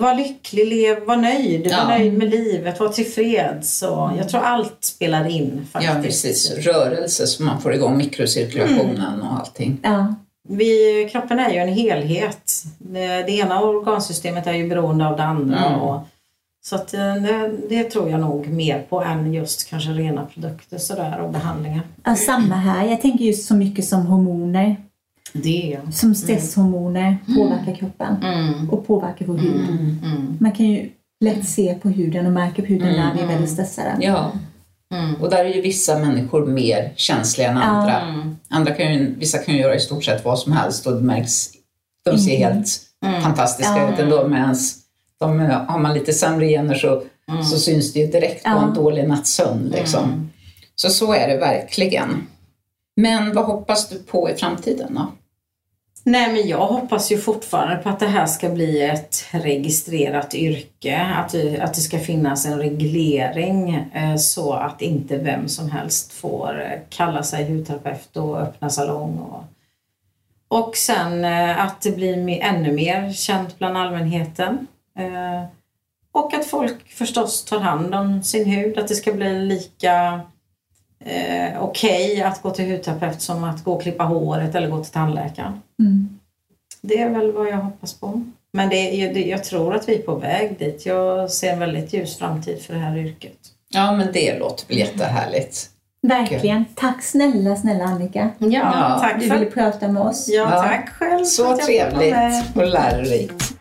[0.00, 1.76] Var lycklig, lev, var nöjd, Ja.
[1.76, 3.82] var nöjd med livet, var tillfreds.
[3.82, 5.94] Och jag tror allt spelar in faktiskt.
[5.94, 6.50] Ja, precis.
[6.66, 9.78] Rörelse så man får igång mikrocirkulationen och allting.
[9.82, 10.14] Ja.
[10.48, 12.52] Vi, kroppen är ju en helhet.
[12.78, 15.58] Det, det ena organsystemet är ju beroende av det andra.
[15.66, 15.80] Mm.
[15.80, 16.00] Och,
[16.66, 20.78] så att, eh, det, det tror jag nog mer på än just kanske rena produkter
[20.78, 21.80] sådär och behandlingar.
[22.04, 22.86] Ja, samma här.
[22.86, 24.76] Jag tänker just så mycket som hormoner.
[25.32, 25.78] Det.
[25.92, 28.70] Som stresshormoner påverkar kroppen Mm.
[28.70, 29.68] och påverkar vår hud.
[29.68, 29.98] Mm.
[30.04, 30.36] Mm.
[30.40, 30.90] Man kan ju
[31.24, 33.00] lätt se på huden och märka på huden Mm.
[33.00, 33.96] när vi är väldigt stressade.
[34.00, 34.32] Ja,
[34.94, 35.14] Mm.
[35.14, 38.00] och där är ju vissa människor mer känsliga än andra.
[38.00, 38.36] Mm.
[38.48, 41.00] andra kan ju, vissa kan ju göra i stort sett vad som helst och det
[41.00, 41.48] märks.
[42.04, 42.42] De ser Mm.
[42.54, 43.22] helt Mm.
[43.22, 44.83] fantastiska ut ändå medan de,
[45.28, 47.44] har man lite sämre gener så, Mm.
[47.44, 48.62] så syns det ju direkt på Ja.
[48.62, 49.68] en dålig nattsömn.
[49.74, 50.04] Liksom.
[50.04, 50.30] Mm.
[50.76, 52.26] Så så är det verkligen.
[52.96, 55.12] Men vad hoppas du på i framtiden då?
[56.06, 61.00] Nej men jag hoppas ju fortfarande på att det här ska bli ett registrerat yrke.
[61.16, 66.60] Att att det ska finnas en reglering eh, så att inte vem som helst får
[66.62, 69.18] eh, kalla sig hudterapeut och öppna salong.
[69.18, 69.44] Och,
[70.60, 74.66] och sen eh, att det blir ännu mer känt bland allmänheten.
[74.98, 75.44] Eh,
[76.12, 78.78] och att folk förstås tar hand om sin hud.
[78.78, 80.20] Att det ska bli lika
[81.04, 84.92] eh, okej att gå till hudterapeut som att gå och klippa håret eller gå till
[84.92, 85.60] tandläkaren.
[85.78, 86.18] Mm.
[86.82, 88.22] Det är väl vad jag hoppas på.
[88.52, 90.86] Men det, det, jag tror att vi är på väg dit.
[90.86, 93.38] Jag ser en väldigt ljus framtid för det här yrket.
[93.68, 95.70] Ja, men det låter väl jättehärligt.
[96.02, 96.64] Verkligen.
[96.74, 98.30] Tack snälla, snälla Annika.
[98.38, 100.28] Ja, Ja, tack Du för ville prata med oss.
[100.28, 100.62] Ja, Ja.
[100.62, 103.53] tack själv Så trevligt och lärorikt.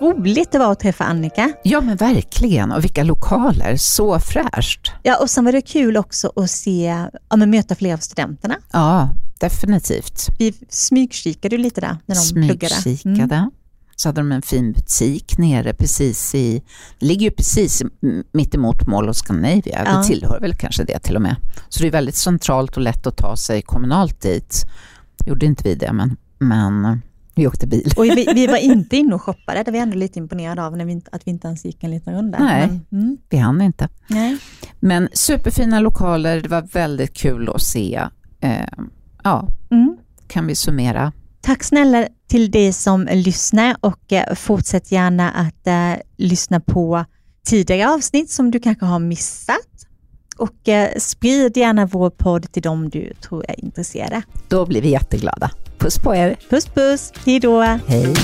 [0.00, 1.52] Vad roligt det var att träffa Annika.
[1.62, 2.72] Ja, men verkligen.
[2.72, 3.76] Och vilka lokaler.
[3.76, 4.92] Så fräscht.
[5.02, 8.56] Ja, och sen var det kul också att se, ja, men möta flera av studenterna.
[8.72, 10.28] Ja, definitivt.
[10.38, 12.74] Vi smygkikade lite där när de pluggade.
[12.74, 13.34] Smygkikade.
[13.34, 13.50] Mm.
[13.96, 16.62] så hade de en fin butik nere precis i,
[16.98, 17.82] ligger ju precis
[18.32, 19.98] mitt emot Mall of Scandinavia, ja.
[19.98, 21.36] det tillhör väl kanske det till och med.
[21.68, 24.64] Så det är väldigt centralt och lätt att ta sig kommunalt dit.
[25.26, 27.02] Gjorde inte vi det, men, men
[27.34, 27.92] vi åkte bil.
[27.96, 30.76] Och vi, vi var inte inne och shoppade, det var vi ändå lite imponerade av,
[30.76, 32.38] när vi, att vi inte ens gick en liten runda.
[32.38, 33.18] Nej, men, mm.
[33.28, 33.88] vi hann inte.
[34.06, 34.38] Nej.
[34.80, 38.08] Men superfina lokaler, det var väldigt kul att se.
[38.40, 38.66] Eh,
[39.24, 39.96] ja, mm.
[40.26, 41.12] kan vi summera.
[41.40, 47.04] Tack snälla till dig som lyssnar och eh, fortsätt gärna att eh, lyssna på
[47.44, 49.86] tidigare avsnitt som du kanske har missat.
[50.38, 54.22] Och eh, sprid gärna vår podd till dem du tror är intresserade.
[54.48, 55.50] Då blir vi jätteglada.
[55.78, 56.36] Puss på er!
[56.50, 57.12] Puss puss!
[57.26, 57.60] Hej då!
[57.60, 58.14] Hej!